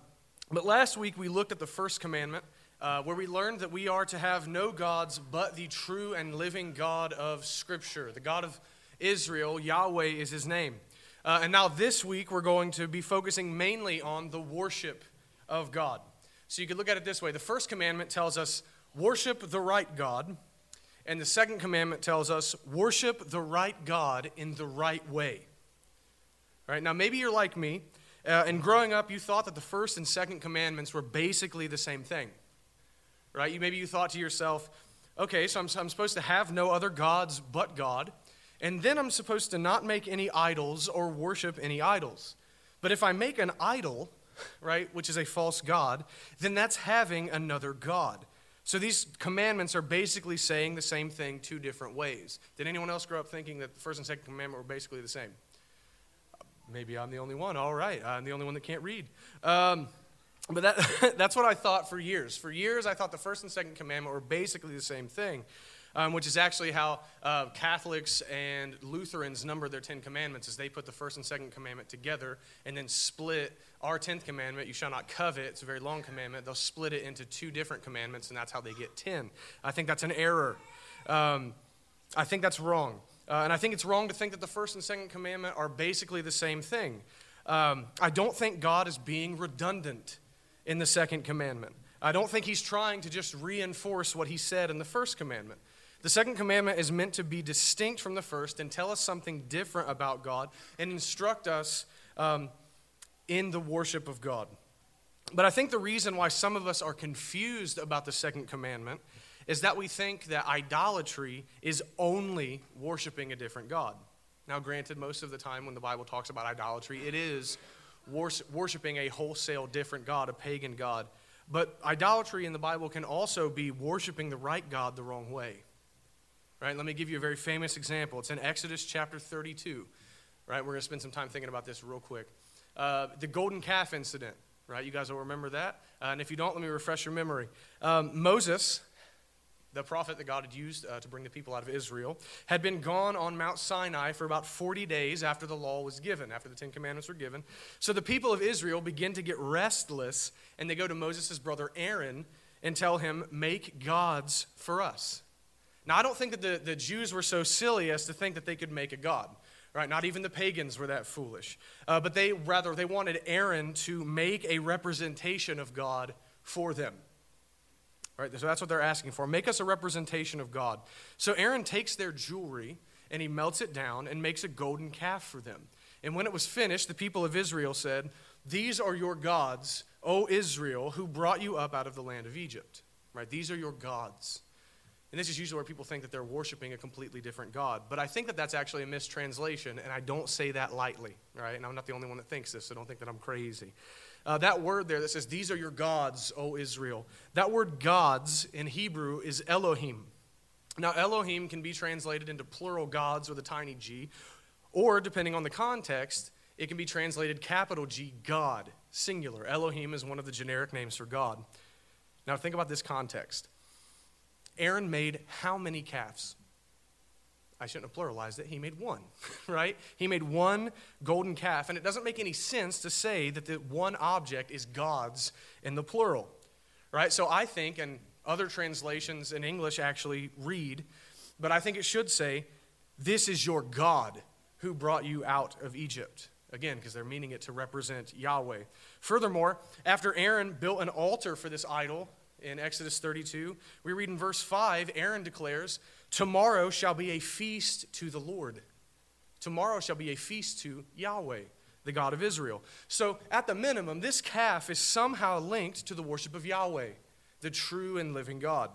[0.50, 2.44] but last week we looked at the first commandment,
[2.80, 6.34] uh, where we learned that we are to have no gods but the true and
[6.34, 8.58] living God of Scripture, the God of
[9.00, 10.76] Israel, Yahweh is his name.
[11.24, 15.04] Uh, and now this week, we're going to be focusing mainly on the worship
[15.48, 16.00] of God.
[16.48, 18.62] So you could look at it this way the first commandment tells us,
[18.94, 20.36] worship the right God.
[21.06, 25.40] And the second commandment tells us, worship the right God in the right way.
[26.68, 27.82] All right, now maybe you're like me,
[28.26, 31.78] uh, and growing up, you thought that the first and second commandments were basically the
[31.78, 32.28] same thing.
[33.32, 33.50] Right?
[33.50, 34.68] You, maybe you thought to yourself,
[35.18, 38.12] okay, so I'm, I'm supposed to have no other gods but God.
[38.60, 42.34] And then I'm supposed to not make any idols or worship any idols.
[42.80, 44.10] But if I make an idol,
[44.60, 46.04] right, which is a false God,
[46.40, 48.24] then that's having another God.
[48.64, 52.38] So these commandments are basically saying the same thing two different ways.
[52.56, 55.08] Did anyone else grow up thinking that the first and second commandment were basically the
[55.08, 55.30] same?
[56.70, 57.56] Maybe I'm the only one.
[57.56, 59.06] All right, I'm the only one that can't read.
[59.42, 59.88] Um,
[60.50, 62.36] but that, that's what I thought for years.
[62.36, 65.44] For years, I thought the first and second commandment were basically the same thing
[65.96, 70.68] um, which is actually how uh, Catholics and Lutherans number their Ten Commandments, is they
[70.68, 74.90] put the first and second commandment together and then split our tenth commandment, you shall
[74.90, 78.36] not covet, it's a very long commandment, they'll split it into two different commandments, and
[78.36, 79.30] that's how they get ten.
[79.62, 80.56] I think that's an error.
[81.06, 81.54] Um,
[82.16, 83.00] I think that's wrong.
[83.28, 85.68] Uh, and I think it's wrong to think that the first and second commandment are
[85.68, 87.02] basically the same thing.
[87.46, 90.18] Um, I don't think God is being redundant
[90.66, 91.74] in the second commandment.
[92.00, 95.60] I don't think he's trying to just reinforce what he said in the first commandment.
[96.02, 99.44] The second commandment is meant to be distinct from the first and tell us something
[99.48, 101.86] different about God and instruct us
[102.16, 102.50] um,
[103.26, 104.48] in the worship of God.
[105.34, 109.00] But I think the reason why some of us are confused about the second commandment
[109.46, 113.94] is that we think that idolatry is only worshiping a different God.
[114.46, 117.58] Now, granted, most of the time when the Bible talks about idolatry, it is
[118.10, 121.06] worshiping a wholesale different God, a pagan God.
[121.50, 125.56] But idolatry in the Bible can also be worshiping the right God the wrong way.
[126.60, 126.76] Right?
[126.76, 128.18] Let me give you a very famous example.
[128.18, 129.86] It's in Exodus chapter 32.
[130.46, 130.60] Right?
[130.60, 132.28] We're going to spend some time thinking about this real quick.
[132.76, 134.34] Uh, the golden calf incident.
[134.66, 134.84] Right?
[134.84, 135.80] You guys will remember that.
[136.02, 137.48] Uh, and if you don't, let me refresh your memory.
[137.80, 138.80] Um, Moses,
[139.72, 142.60] the prophet that God had used uh, to bring the people out of Israel, had
[142.60, 146.48] been gone on Mount Sinai for about 40 days after the law was given, after
[146.48, 147.44] the Ten Commandments were given.
[147.78, 151.70] So the people of Israel begin to get restless, and they go to Moses' brother
[151.76, 152.26] Aaron
[152.62, 155.22] and tell him, Make gods for us.
[155.88, 158.44] Now, I don't think that the, the Jews were so silly as to think that
[158.44, 159.30] they could make a god.
[159.74, 159.88] Right?
[159.88, 161.58] Not even the pagans were that foolish.
[161.86, 166.12] Uh, but they rather they wanted Aaron to make a representation of God
[166.42, 166.92] for them.
[168.18, 168.30] Right?
[168.38, 169.26] So that's what they're asking for.
[169.26, 170.80] Make us a representation of God.
[171.16, 172.78] So Aaron takes their jewelry
[173.10, 175.68] and he melts it down and makes a golden calf for them.
[176.02, 178.10] And when it was finished, the people of Israel said,
[178.44, 182.36] These are your gods, O Israel, who brought you up out of the land of
[182.36, 182.82] Egypt.
[183.14, 183.30] Right?
[183.30, 184.42] These are your gods.
[185.10, 187.82] And this is usually where people think that they're worshiping a completely different God.
[187.88, 191.56] But I think that that's actually a mistranslation, and I don't say that lightly, right?
[191.56, 193.72] And I'm not the only one that thinks this, so don't think that I'm crazy.
[194.26, 198.46] Uh, that word there that says, These are your gods, O Israel, that word gods
[198.52, 200.04] in Hebrew is Elohim.
[200.76, 204.10] Now, Elohim can be translated into plural gods with a tiny g,
[204.72, 209.46] or depending on the context, it can be translated capital G, God, singular.
[209.46, 211.42] Elohim is one of the generic names for God.
[212.26, 213.48] Now, think about this context.
[214.58, 216.36] Aaron made how many calves?
[217.60, 218.46] I shouldn't have pluralized it.
[218.46, 219.00] He made one,
[219.48, 219.76] right?
[219.96, 220.70] He made one
[221.02, 221.68] golden calf.
[221.68, 225.32] And it doesn't make any sense to say that the one object is God's
[225.62, 226.28] in the plural,
[226.92, 227.12] right?
[227.12, 230.84] So I think, and other translations in English actually read,
[231.40, 232.46] but I think it should say,
[232.98, 234.22] This is your God
[234.58, 236.28] who brought you out of Egypt.
[236.52, 238.62] Again, because they're meaning it to represent Yahweh.
[239.00, 242.08] Furthermore, after Aaron built an altar for this idol
[242.42, 245.78] in Exodus 32, we read in verse 5 Aaron declares,
[246.10, 248.62] Tomorrow shall be a feast to the Lord.
[249.40, 251.42] Tomorrow shall be a feast to Yahweh,
[251.84, 252.62] the God of Israel.
[252.88, 256.90] So, at the minimum, this calf is somehow linked to the worship of Yahweh,
[257.40, 258.70] the true and living God.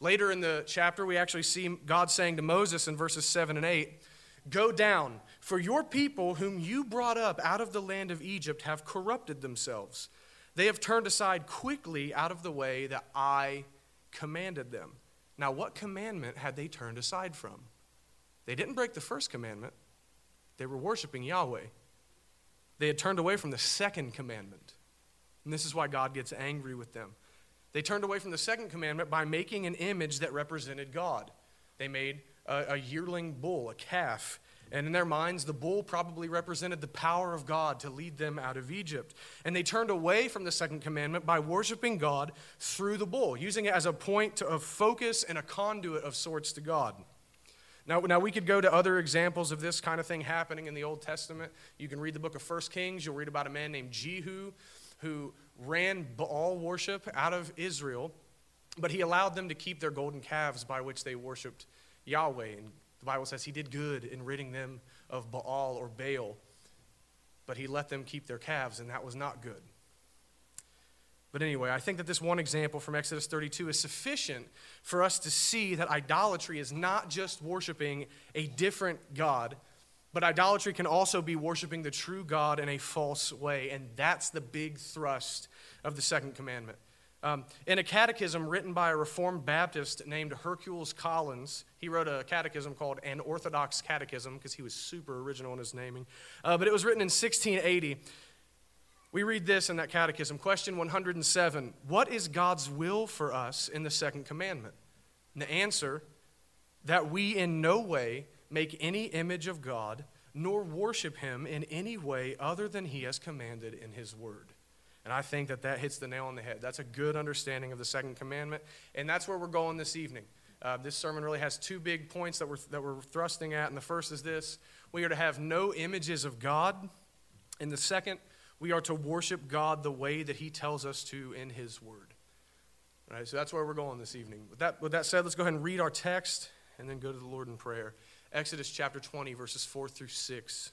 [0.00, 3.66] Later in the chapter, we actually see God saying to Moses in verses 7 and
[3.66, 4.00] 8,
[4.48, 8.62] Go down, for your people whom you brought up out of the land of Egypt
[8.62, 10.08] have corrupted themselves.
[10.58, 13.64] They have turned aside quickly out of the way that I
[14.10, 14.90] commanded them.
[15.38, 17.60] Now, what commandment had they turned aside from?
[18.44, 19.72] They didn't break the first commandment,
[20.56, 21.66] they were worshiping Yahweh.
[22.80, 24.74] They had turned away from the second commandment.
[25.44, 27.10] And this is why God gets angry with them.
[27.72, 31.30] They turned away from the second commandment by making an image that represented God.
[31.78, 34.40] They made a, a yearling bull, a calf.
[34.72, 38.38] And in their minds, the bull probably represented the power of God to lead them
[38.38, 39.14] out of Egypt.
[39.44, 43.66] And they turned away from the second commandment by worshiping God through the bull, using
[43.66, 46.94] it as a point of focus and a conduit of sorts to God.
[47.86, 50.74] Now, now, we could go to other examples of this kind of thing happening in
[50.74, 51.50] the Old Testament.
[51.78, 53.06] You can read the book of 1 Kings.
[53.06, 54.52] You'll read about a man named Jehu
[54.98, 58.12] who ran Baal worship out of Israel,
[58.78, 61.64] but he allowed them to keep their golden calves by which they worshiped
[62.04, 62.56] Yahweh.
[62.58, 66.36] And the Bible says he did good in ridding them of Baal or Baal,
[67.46, 69.62] but he let them keep their calves, and that was not good.
[71.30, 74.46] But anyway, I think that this one example from Exodus 32 is sufficient
[74.82, 79.56] for us to see that idolatry is not just worshiping a different God,
[80.14, 83.70] but idolatry can also be worshiping the true God in a false way.
[83.70, 85.48] And that's the big thrust
[85.84, 86.78] of the second commandment.
[87.22, 92.22] Um, in a catechism written by a Reformed Baptist named Hercules Collins, he wrote a
[92.24, 96.06] catechism called An Orthodox Catechism because he was super original in his naming.
[96.44, 97.96] Uh, but it was written in 1680.
[99.10, 100.38] We read this in that catechism.
[100.38, 104.74] Question 107 What is God's will for us in the second commandment?
[105.34, 106.04] And the answer
[106.84, 110.04] that we in no way make any image of God,
[110.34, 114.52] nor worship him in any way other than he has commanded in his word.
[115.04, 116.58] And I think that that hits the nail on the head.
[116.60, 118.62] That's a good understanding of the second commandment.
[118.94, 120.24] And that's where we're going this evening.
[120.60, 123.68] Uh, this sermon really has two big points that we're, that we're thrusting at.
[123.68, 124.58] And the first is this
[124.92, 126.88] we are to have no images of God.
[127.60, 128.18] And the second,
[128.60, 132.14] we are to worship God the way that He tells us to in His Word.
[133.10, 134.42] All right, so that's where we're going this evening.
[134.50, 137.10] With that, with that said, let's go ahead and read our text and then go
[137.10, 137.94] to the Lord in prayer.
[138.32, 140.72] Exodus chapter 20, verses 4 through 6.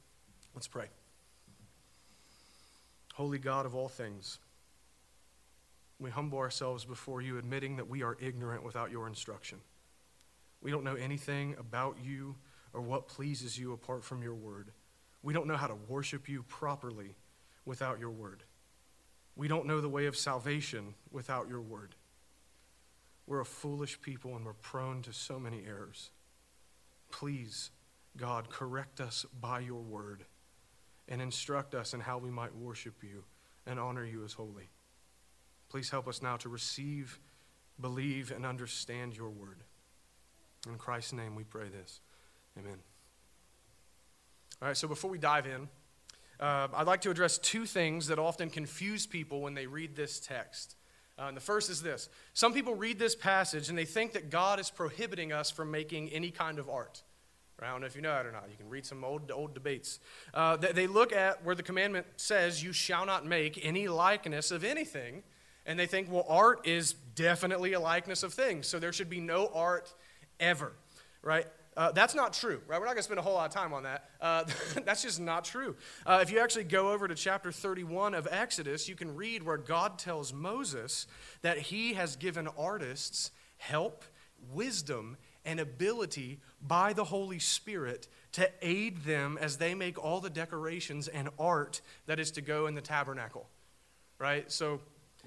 [0.53, 0.87] Let's pray.
[3.13, 4.39] Holy God of all things,
[5.99, 9.59] we humble ourselves before you, admitting that we are ignorant without your instruction.
[10.61, 12.35] We don't know anything about you
[12.73, 14.71] or what pleases you apart from your word.
[15.23, 17.15] We don't know how to worship you properly
[17.65, 18.43] without your word.
[19.35, 21.95] We don't know the way of salvation without your word.
[23.27, 26.09] We're a foolish people and we're prone to so many errors.
[27.11, 27.71] Please,
[28.17, 30.25] God, correct us by your word
[31.11, 33.25] and instruct us in how we might worship you
[33.67, 34.69] and honor you as holy.
[35.69, 37.19] Please help us now to receive,
[37.79, 39.59] believe, and understand your word.
[40.67, 41.99] In Christ's name we pray this.
[42.57, 42.77] Amen.
[44.61, 45.67] All right, so before we dive in,
[46.39, 50.19] uh, I'd like to address two things that often confuse people when they read this
[50.19, 50.75] text.
[51.19, 54.29] Uh, and the first is this some people read this passage and they think that
[54.29, 57.03] God is prohibiting us from making any kind of art.
[57.61, 58.45] I don't know if you know that or not.
[58.49, 59.99] You can read some old, old debates.
[60.33, 64.51] Uh, they, they look at where the commandment says, You shall not make any likeness
[64.51, 65.23] of anything.
[65.65, 68.67] And they think, well, art is definitely a likeness of things.
[68.67, 69.93] So there should be no art
[70.39, 70.73] ever,
[71.21, 71.45] right?
[71.77, 72.79] Uh, that's not true, right?
[72.79, 74.09] We're not going to spend a whole lot of time on that.
[74.19, 74.43] Uh,
[74.85, 75.75] that's just not true.
[76.05, 79.57] Uh, if you actually go over to chapter 31 of Exodus, you can read where
[79.57, 81.07] God tells Moses
[81.43, 84.03] that he has given artists help,
[84.51, 85.15] wisdom,
[85.45, 91.07] and ability by the Holy Spirit to aid them as they make all the decorations
[91.07, 93.49] and art that is to go in the tabernacle.
[94.19, 94.51] Right?
[94.51, 94.79] So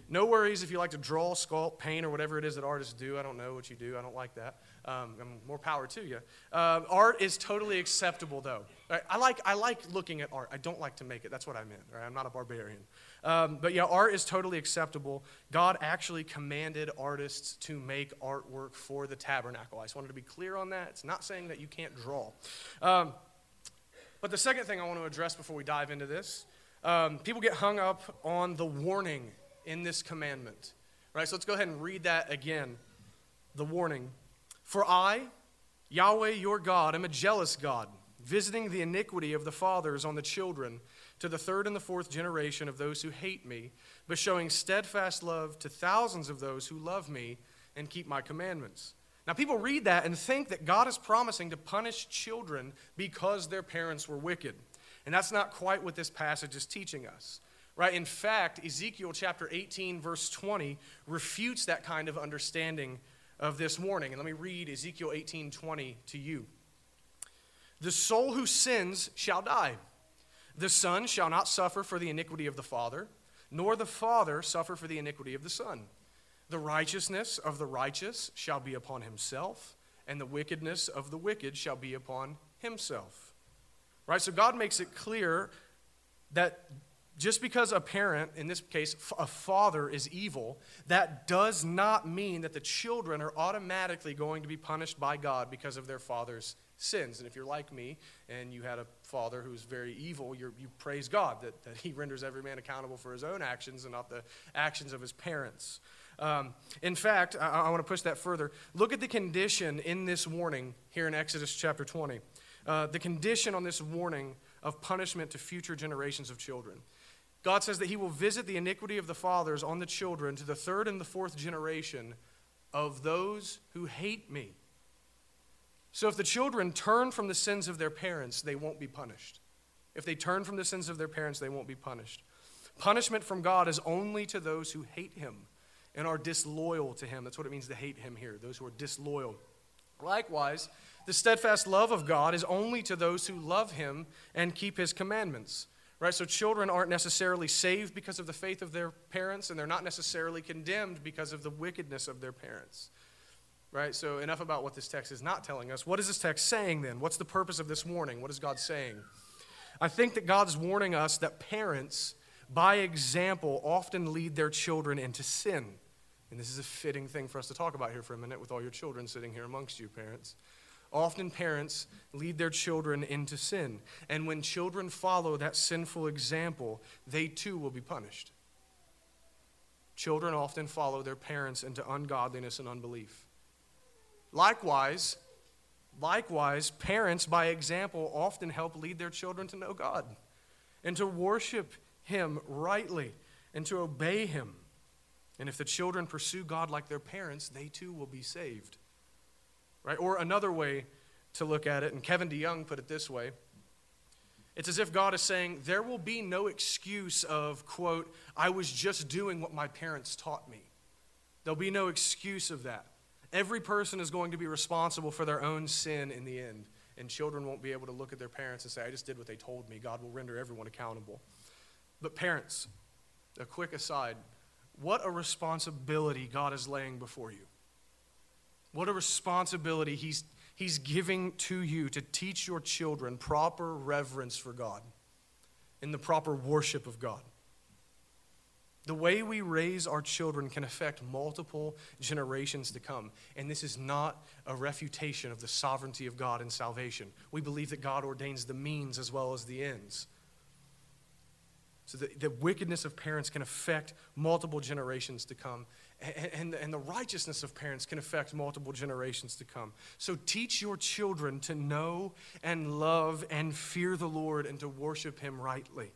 [0.08, 2.92] No worries if you like to draw, sculpt, paint, or whatever it is that artists
[2.92, 3.18] do.
[3.18, 3.96] I don't know what you do.
[3.96, 4.56] I don't like that.
[4.86, 5.14] Um,
[5.48, 6.18] more power to you.
[6.52, 8.62] Uh, art is totally acceptable, though.
[8.90, 9.00] Right?
[9.08, 10.50] I like I like looking at art.
[10.52, 11.30] I don't like to make it.
[11.30, 11.80] That's what I meant.
[11.92, 12.04] Right?
[12.04, 12.80] I'm not a barbarian.
[13.24, 15.24] Um, but yeah, art is totally acceptable.
[15.50, 19.80] God actually commanded artists to make artwork for the tabernacle.
[19.80, 20.88] I just wanted to be clear on that.
[20.90, 22.30] It's not saying that you can't draw.
[22.82, 23.14] Um,
[24.20, 26.44] but the second thing I want to address before we dive into this,
[26.82, 29.30] um, people get hung up on the warning
[29.64, 30.74] in this commandment.
[31.14, 31.26] Right?
[31.26, 32.76] So let's go ahead and read that again.
[33.54, 34.10] The warning.
[34.64, 35.22] For I,
[35.88, 37.88] Yahweh your God, am a jealous God,
[38.20, 40.80] visiting the iniquity of the fathers on the children
[41.20, 43.70] to the third and the fourth generation of those who hate me,
[44.08, 47.38] but showing steadfast love to thousands of those who love me
[47.76, 48.94] and keep my commandments.
[49.26, 53.62] Now, people read that and think that God is promising to punish children because their
[53.62, 54.54] parents were wicked.
[55.06, 57.40] And that's not quite what this passage is teaching us.
[57.76, 57.94] Right?
[57.94, 63.00] In fact, Ezekiel chapter 18, verse 20, refutes that kind of understanding
[63.38, 64.12] of this morning.
[64.12, 66.46] And let me read Ezekiel 18, 20 to you.
[67.80, 69.74] The soul who sins shall die.
[70.56, 73.08] The son shall not suffer for the iniquity of the father,
[73.50, 75.82] nor the father suffer for the iniquity of the son.
[76.48, 79.76] The righteousness of the righteous shall be upon himself,
[80.06, 83.34] and the wickedness of the wicked shall be upon himself.
[84.06, 84.20] Right?
[84.20, 85.50] So God makes it clear
[86.32, 86.66] that
[87.18, 92.40] just because a parent, in this case, a father, is evil, that does not mean
[92.42, 96.56] that the children are automatically going to be punished by God because of their father's
[96.76, 97.18] sins.
[97.18, 101.08] And if you're like me and you had a father who's very evil, you praise
[101.08, 104.22] God that, that he renders every man accountable for his own actions and not the
[104.54, 105.80] actions of his parents.
[106.18, 108.52] Um, in fact, I, I want to push that further.
[108.74, 112.20] Look at the condition in this warning here in Exodus chapter 20.
[112.66, 116.78] Uh, the condition on this warning of punishment to future generations of children.
[117.44, 120.44] God says that He will visit the iniquity of the fathers on the children to
[120.44, 122.14] the third and the fourth generation
[122.72, 124.56] of those who hate me.
[125.92, 129.40] So if the children turn from the sins of their parents, they won't be punished.
[129.94, 132.22] If they turn from the sins of their parents, they won't be punished.
[132.78, 135.46] Punishment from God is only to those who hate Him
[135.94, 137.22] and are disloyal to Him.
[137.22, 139.36] That's what it means to hate Him here, those who are disloyal.
[140.02, 140.68] Likewise,
[141.06, 144.92] the steadfast love of God is only to those who love Him and keep His
[144.92, 145.68] commandments.
[146.04, 146.12] Right?
[146.12, 149.84] So children aren't necessarily saved because of the faith of their parents, and they're not
[149.84, 152.90] necessarily condemned because of the wickedness of their parents.
[153.72, 153.94] Right?
[153.94, 155.86] So enough about what this text is not telling us.
[155.86, 157.00] What is this text saying then?
[157.00, 158.20] What's the purpose of this warning?
[158.20, 158.96] What is God saying?
[159.80, 162.16] I think that God's warning us that parents,
[162.52, 165.64] by example, often lead their children into sin.
[166.30, 168.38] And this is a fitting thing for us to talk about here for a minute
[168.38, 170.34] with all your children sitting here amongst you, parents.
[170.94, 173.80] Often parents lead their children into sin.
[174.08, 178.30] And when children follow that sinful example, they too will be punished.
[179.96, 183.26] Children often follow their parents into ungodliness and unbelief.
[184.30, 185.16] Likewise,
[186.00, 190.04] likewise, parents by example often help lead their children to know God
[190.84, 191.74] and to worship
[192.04, 193.14] him rightly
[193.52, 194.54] and to obey him.
[195.40, 198.78] And if the children pursue God like their parents, they too will be saved.
[199.84, 199.98] Right?
[199.98, 200.86] Or another way
[201.34, 203.32] to look at it, and Kevin DeYoung put it this way
[204.56, 208.70] it's as if God is saying, There will be no excuse of, quote, I was
[208.70, 210.62] just doing what my parents taught me.
[211.42, 212.86] There'll be no excuse of that.
[213.32, 216.66] Every person is going to be responsible for their own sin in the end.
[216.96, 219.18] And children won't be able to look at their parents and say, I just did
[219.18, 219.80] what they told me.
[219.80, 221.20] God will render everyone accountable.
[222.00, 222.68] But, parents,
[223.40, 224.16] a quick aside
[224.80, 227.46] what a responsibility God is laying before you.
[228.74, 230.24] What a responsibility he's,
[230.56, 234.82] he's giving to you to teach your children proper reverence for God
[235.80, 237.22] and the proper worship of God.
[238.86, 243.12] The way we raise our children can affect multiple generations to come.
[243.36, 247.12] And this is not a refutation of the sovereignty of God in salvation.
[247.30, 250.08] We believe that God ordains the means as well as the ends.
[251.86, 255.66] So the, the wickedness of parents can affect multiple generations to come.
[256.34, 259.72] And, and, the righteousness of parents can affect multiple generations to come.
[259.96, 265.18] So teach your children to know and love and fear the Lord and to worship
[265.18, 265.92] Him rightly.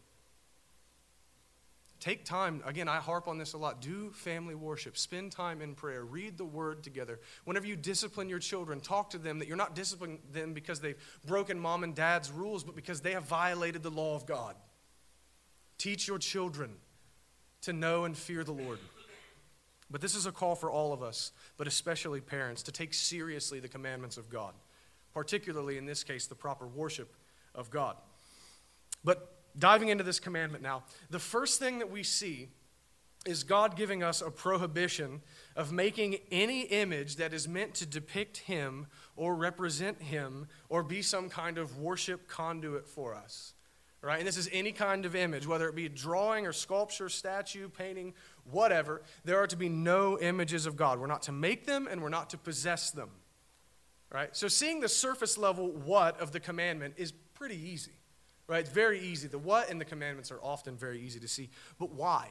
[2.00, 2.62] Take time.
[2.64, 3.82] Again, I harp on this a lot.
[3.82, 4.96] Do family worship.
[4.96, 6.04] Spend time in prayer.
[6.04, 7.18] Read the word together.
[7.44, 10.96] Whenever you discipline your children, talk to them that you're not disciplining them because they've
[11.26, 14.54] broken mom and dad's rules, but because they have violated the law of God.
[15.76, 16.76] Teach your children
[17.62, 18.78] to know and fear the Lord.
[19.90, 23.60] But this is a call for all of us, but especially parents, to take seriously
[23.60, 24.52] the commandments of God,
[25.14, 27.14] particularly in this case, the proper worship
[27.54, 27.96] of God.
[29.02, 32.48] But diving into this commandment now, the first thing that we see
[33.26, 35.22] is God giving us a prohibition
[35.56, 41.02] of making any image that is meant to depict Him or represent Him or be
[41.02, 43.54] some kind of worship conduit for us.
[44.00, 44.18] Right?
[44.18, 48.14] And this is any kind of image, whether it be drawing or sculpture, statue, painting,
[48.48, 49.02] whatever.
[49.24, 51.00] There are to be no images of God.
[51.00, 53.10] We're not to make them and we're not to possess them.
[54.10, 54.34] Right?
[54.36, 57.92] So seeing the surface level what of the commandment is pretty easy.
[58.46, 58.60] Right?
[58.60, 59.26] It's very easy.
[59.26, 61.50] The what and the commandments are often very easy to see.
[61.78, 62.28] But why?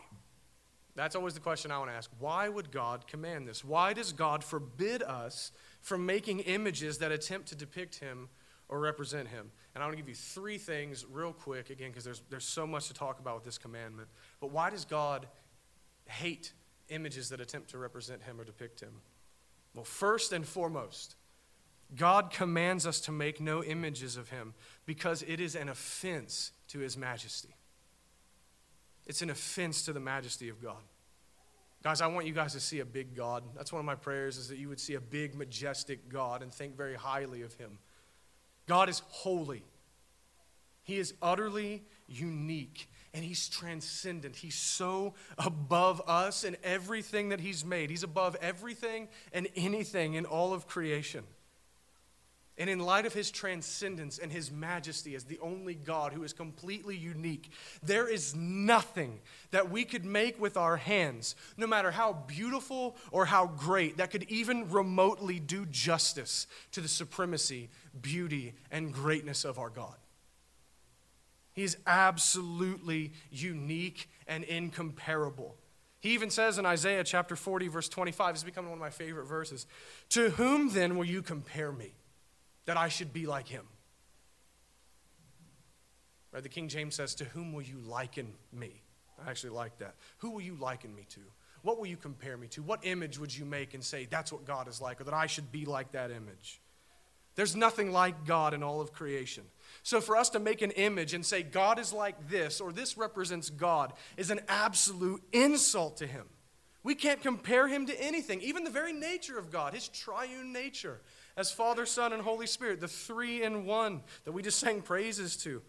[0.95, 2.09] That's always the question I want to ask.
[2.17, 3.63] Why would God command this?
[3.63, 8.29] Why does God forbid us from making images that attempt to depict Him
[8.69, 9.51] or represent Him?
[9.73, 12.65] And I want to give you three things real quick, again, because there's, there's so
[12.65, 14.07] much to talk about with this commandment.
[14.39, 15.27] But why does God
[16.05, 16.53] hate
[16.89, 19.01] images that attempt to represent Him or depict Him?
[19.73, 21.15] Well, first and foremost,
[21.95, 24.53] God commands us to make no images of Him
[24.85, 27.55] because it is an offense to His majesty.
[29.05, 30.83] It's an offense to the majesty of God.
[31.83, 33.43] Guys, I want you guys to see a big God.
[33.55, 36.53] That's one of my prayers is that you would see a big, majestic God and
[36.53, 37.77] think very highly of him.
[38.67, 39.63] God is holy.
[40.83, 44.35] He is utterly unique and he's transcendent.
[44.35, 47.89] He's so above us and everything that he's made.
[47.89, 51.23] He's above everything and anything in all of creation.
[52.59, 56.33] And in light of his transcendence and his majesty as the only God who is
[56.33, 57.51] completely unique,
[57.83, 59.19] there is nothing
[59.51, 64.09] that we could make with our hands, no matter how beautiful or how great, that
[64.09, 67.69] could even remotely do justice to the supremacy,
[68.01, 69.95] beauty, and greatness of our God.
[71.53, 75.57] He is absolutely unique and incomparable.
[75.99, 79.25] He even says in Isaiah chapter 40, verse 25, it's become one of my favorite
[79.25, 79.67] verses
[80.09, 81.93] To whom then will you compare me?
[82.67, 83.65] That I should be like him.
[86.31, 86.43] Right?
[86.43, 88.83] The King James says, To whom will you liken me?
[89.25, 89.95] I actually like that.
[90.19, 91.21] Who will you liken me to?
[91.63, 92.61] What will you compare me to?
[92.61, 95.25] What image would you make and say, That's what God is like, or that I
[95.25, 96.61] should be like that image?
[97.35, 99.43] There's nothing like God in all of creation.
[99.83, 102.97] So for us to make an image and say, God is like this, or this
[102.97, 106.25] represents God, is an absolute insult to Him.
[106.83, 110.99] We can't compare Him to anything, even the very nature of God, His triune nature
[111.37, 115.37] as Father, Son, and Holy Spirit, the three in one that we just sang praises
[115.37, 115.61] to.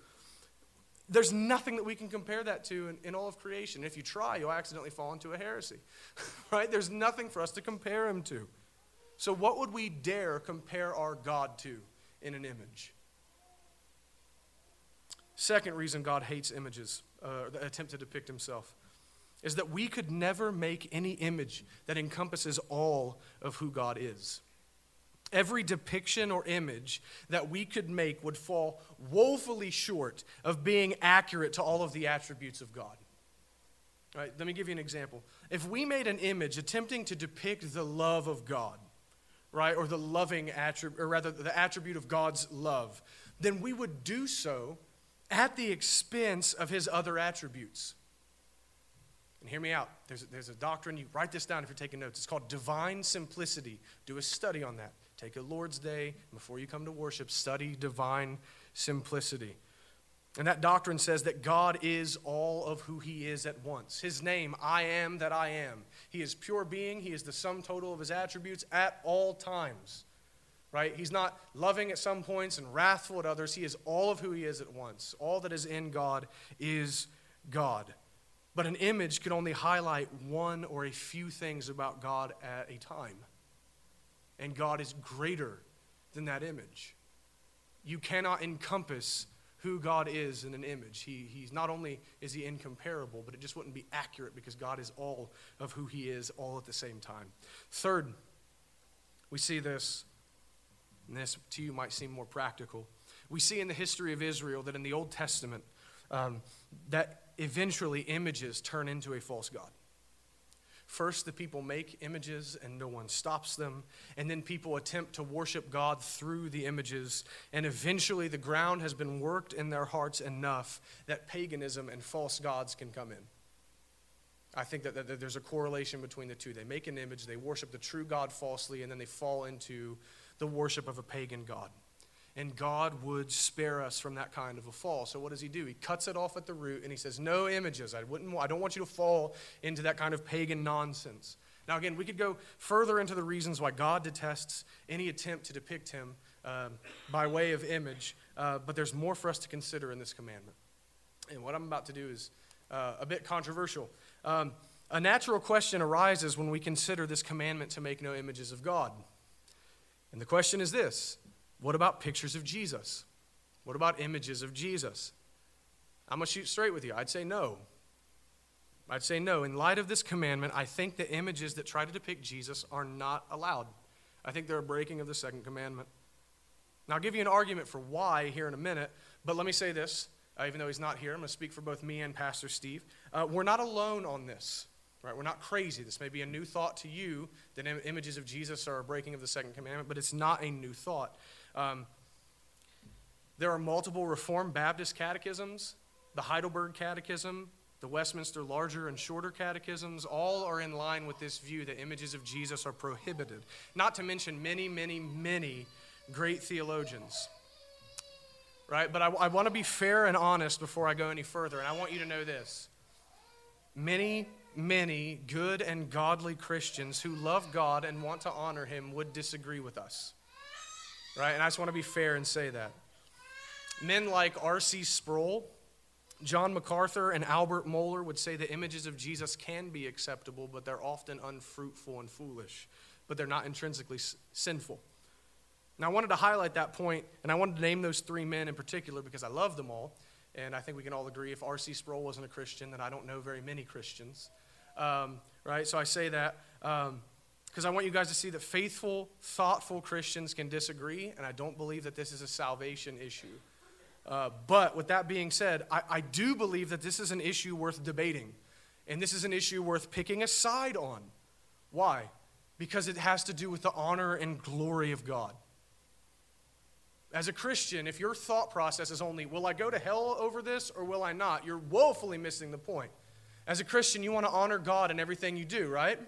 [1.10, 3.84] There's nothing that we can compare that to in, in all of creation.
[3.84, 5.76] If you try, you'll accidentally fall into a heresy.
[6.50, 6.70] right?
[6.70, 8.48] There's nothing for us to compare him to.
[9.16, 11.78] So, what would we dare compare our God to
[12.22, 12.94] in an image?
[15.34, 18.74] Second reason God hates images, uh, that attempt to depict himself,
[19.42, 24.40] is that we could never make any image that encompasses all of who God is.
[25.32, 31.54] Every depiction or image that we could make would fall woefully short of being accurate
[31.54, 32.96] to all of the attributes of God.
[34.14, 35.22] All right, let me give you an example.
[35.50, 38.78] If we made an image attempting to depict the love of God,
[39.52, 43.02] right, or the loving attribute, or rather the attribute of God's love,
[43.38, 44.78] then we would do so
[45.30, 47.94] at the expense of his other attributes.
[49.40, 49.90] And hear me out.
[50.08, 52.18] There's, there's a doctrine, you write this down if you're taking notes.
[52.18, 53.78] It's called divine simplicity.
[54.06, 54.92] Do a study on that.
[55.18, 58.38] Take a Lord's Day, before you come to worship, study divine
[58.72, 59.56] simplicity.
[60.38, 64.00] And that doctrine says that God is all of who He is at once.
[64.00, 65.82] His name, I am that I am.
[66.10, 70.04] He is pure being, He is the sum total of His attributes at all times.
[70.70, 70.94] Right?
[70.96, 73.54] He's not loving at some points and wrathful at others.
[73.54, 75.16] He is all of who He is at once.
[75.18, 76.28] All that is in God
[76.60, 77.08] is
[77.50, 77.92] God.
[78.54, 82.76] But an image can only highlight one or a few things about God at a
[82.76, 83.16] time
[84.38, 85.62] and God is greater
[86.14, 86.94] than that image.
[87.84, 89.26] You cannot encompass
[89.58, 91.02] who God is in an image.
[91.02, 94.78] He, he's not only is he incomparable, but it just wouldn't be accurate because God
[94.78, 97.26] is all of who he is all at the same time.
[97.70, 98.12] Third,
[99.30, 100.04] we see this,
[101.08, 102.86] and this to you might seem more practical.
[103.28, 105.64] We see in the history of Israel that in the Old Testament,
[106.10, 106.42] um,
[106.90, 109.70] that eventually images turn into a false God.
[110.88, 113.84] First, the people make images and no one stops them.
[114.16, 117.24] And then people attempt to worship God through the images.
[117.52, 122.40] And eventually, the ground has been worked in their hearts enough that paganism and false
[122.40, 123.18] gods can come in.
[124.54, 126.54] I think that, that, there's a correlation between the two.
[126.54, 129.98] They make an image, they worship the true God falsely, and then they fall into
[130.38, 131.68] the worship of a pagan God
[132.38, 135.06] and God would spare us from that kind of a fall.
[135.06, 135.66] So what does he do?
[135.66, 137.94] He cuts it off at the root and he says, "No images.
[137.94, 141.76] I wouldn't I don't want you to fall into that kind of pagan nonsense." Now
[141.76, 145.90] again, we could go further into the reasons why God detests any attempt to depict
[145.90, 146.78] him um,
[147.10, 150.56] by way of image, uh, but there's more for us to consider in this commandment.
[151.30, 152.30] And what I'm about to do is
[152.70, 153.90] uh, a bit controversial.
[154.24, 154.52] Um,
[154.92, 158.92] a natural question arises when we consider this commandment to make no images of God.
[160.12, 161.18] And the question is this
[161.60, 163.04] what about pictures of Jesus?
[163.64, 165.12] What about images of Jesus?
[166.08, 166.94] I'm going to shoot straight with you.
[166.96, 167.58] I'd say no.
[168.88, 169.44] I'd say no.
[169.44, 172.84] In light of this commandment, I think the images that try to depict Jesus are
[172.84, 173.66] not allowed.
[174.24, 175.88] I think they're a breaking of the second commandment.
[176.88, 178.90] Now, I'll give you an argument for why here in a minute,
[179.24, 180.08] but let me say this.
[180.38, 182.48] Uh, even though he's not here, I'm going to speak for both me and Pastor
[182.48, 182.84] Steve.
[183.12, 184.66] Uh, we're not alone on this.
[185.02, 185.16] Right?
[185.16, 185.84] We're not crazy.
[185.84, 188.84] This may be a new thought to you that Im- images of Jesus are a
[188.84, 191.14] breaking of the second commandment, but it's not a new thought.
[191.58, 191.86] Um,
[193.38, 195.74] there are multiple Reformed Baptist catechisms,
[196.14, 201.38] the Heidelberg Catechism, the Westminster Larger and Shorter Catechisms, all are in line with this
[201.38, 203.44] view that images of Jesus are prohibited.
[203.74, 205.66] Not to mention many, many, many
[206.12, 207.28] great theologians.
[208.68, 208.92] Right?
[208.92, 211.66] But I, I want to be fair and honest before I go any further, and
[211.66, 212.68] I want you to know this.
[213.74, 219.12] Many many good and godly Christians who love God and want to honor Him would
[219.12, 220.14] disagree with us.
[221.18, 221.32] Right?
[221.32, 222.70] And I just want to be fair and say that.
[223.82, 224.84] Men like R.C.
[224.84, 225.44] Sproul,
[226.22, 230.64] John MacArthur, and Albert Mohler would say the images of Jesus can be acceptable, but
[230.64, 232.68] they're often unfruitful and foolish,
[233.08, 233.98] but they're not intrinsically
[234.32, 234.78] sinful.
[235.78, 238.48] Now, I wanted to highlight that point, and I wanted to name those three men
[238.48, 239.96] in particular because I love them all.
[240.34, 241.72] And I think we can all agree if R.C.
[241.72, 244.30] Sproul wasn't a Christian, then I don't know very many Christians.
[244.76, 245.66] Um, right?
[245.66, 246.36] So I say that
[247.48, 251.32] because I want you guys to see that faithful, thoughtful Christians can disagree, and I
[251.32, 253.26] don't believe that this is a salvation issue.
[254.06, 257.54] Uh, but with that being said, I, I do believe that this is an issue
[257.54, 258.32] worth debating,
[258.86, 261.02] and this is an issue worth picking a side on.
[261.70, 262.04] Why?
[262.56, 265.34] Because it has to do with the honor and glory of God.
[267.12, 270.42] As a Christian, if your thought process is only, will I go to hell over
[270.42, 271.46] this or will I not?
[271.46, 272.90] You're woefully missing the point.
[273.46, 275.98] As a Christian, you want to honor God in everything you do, right?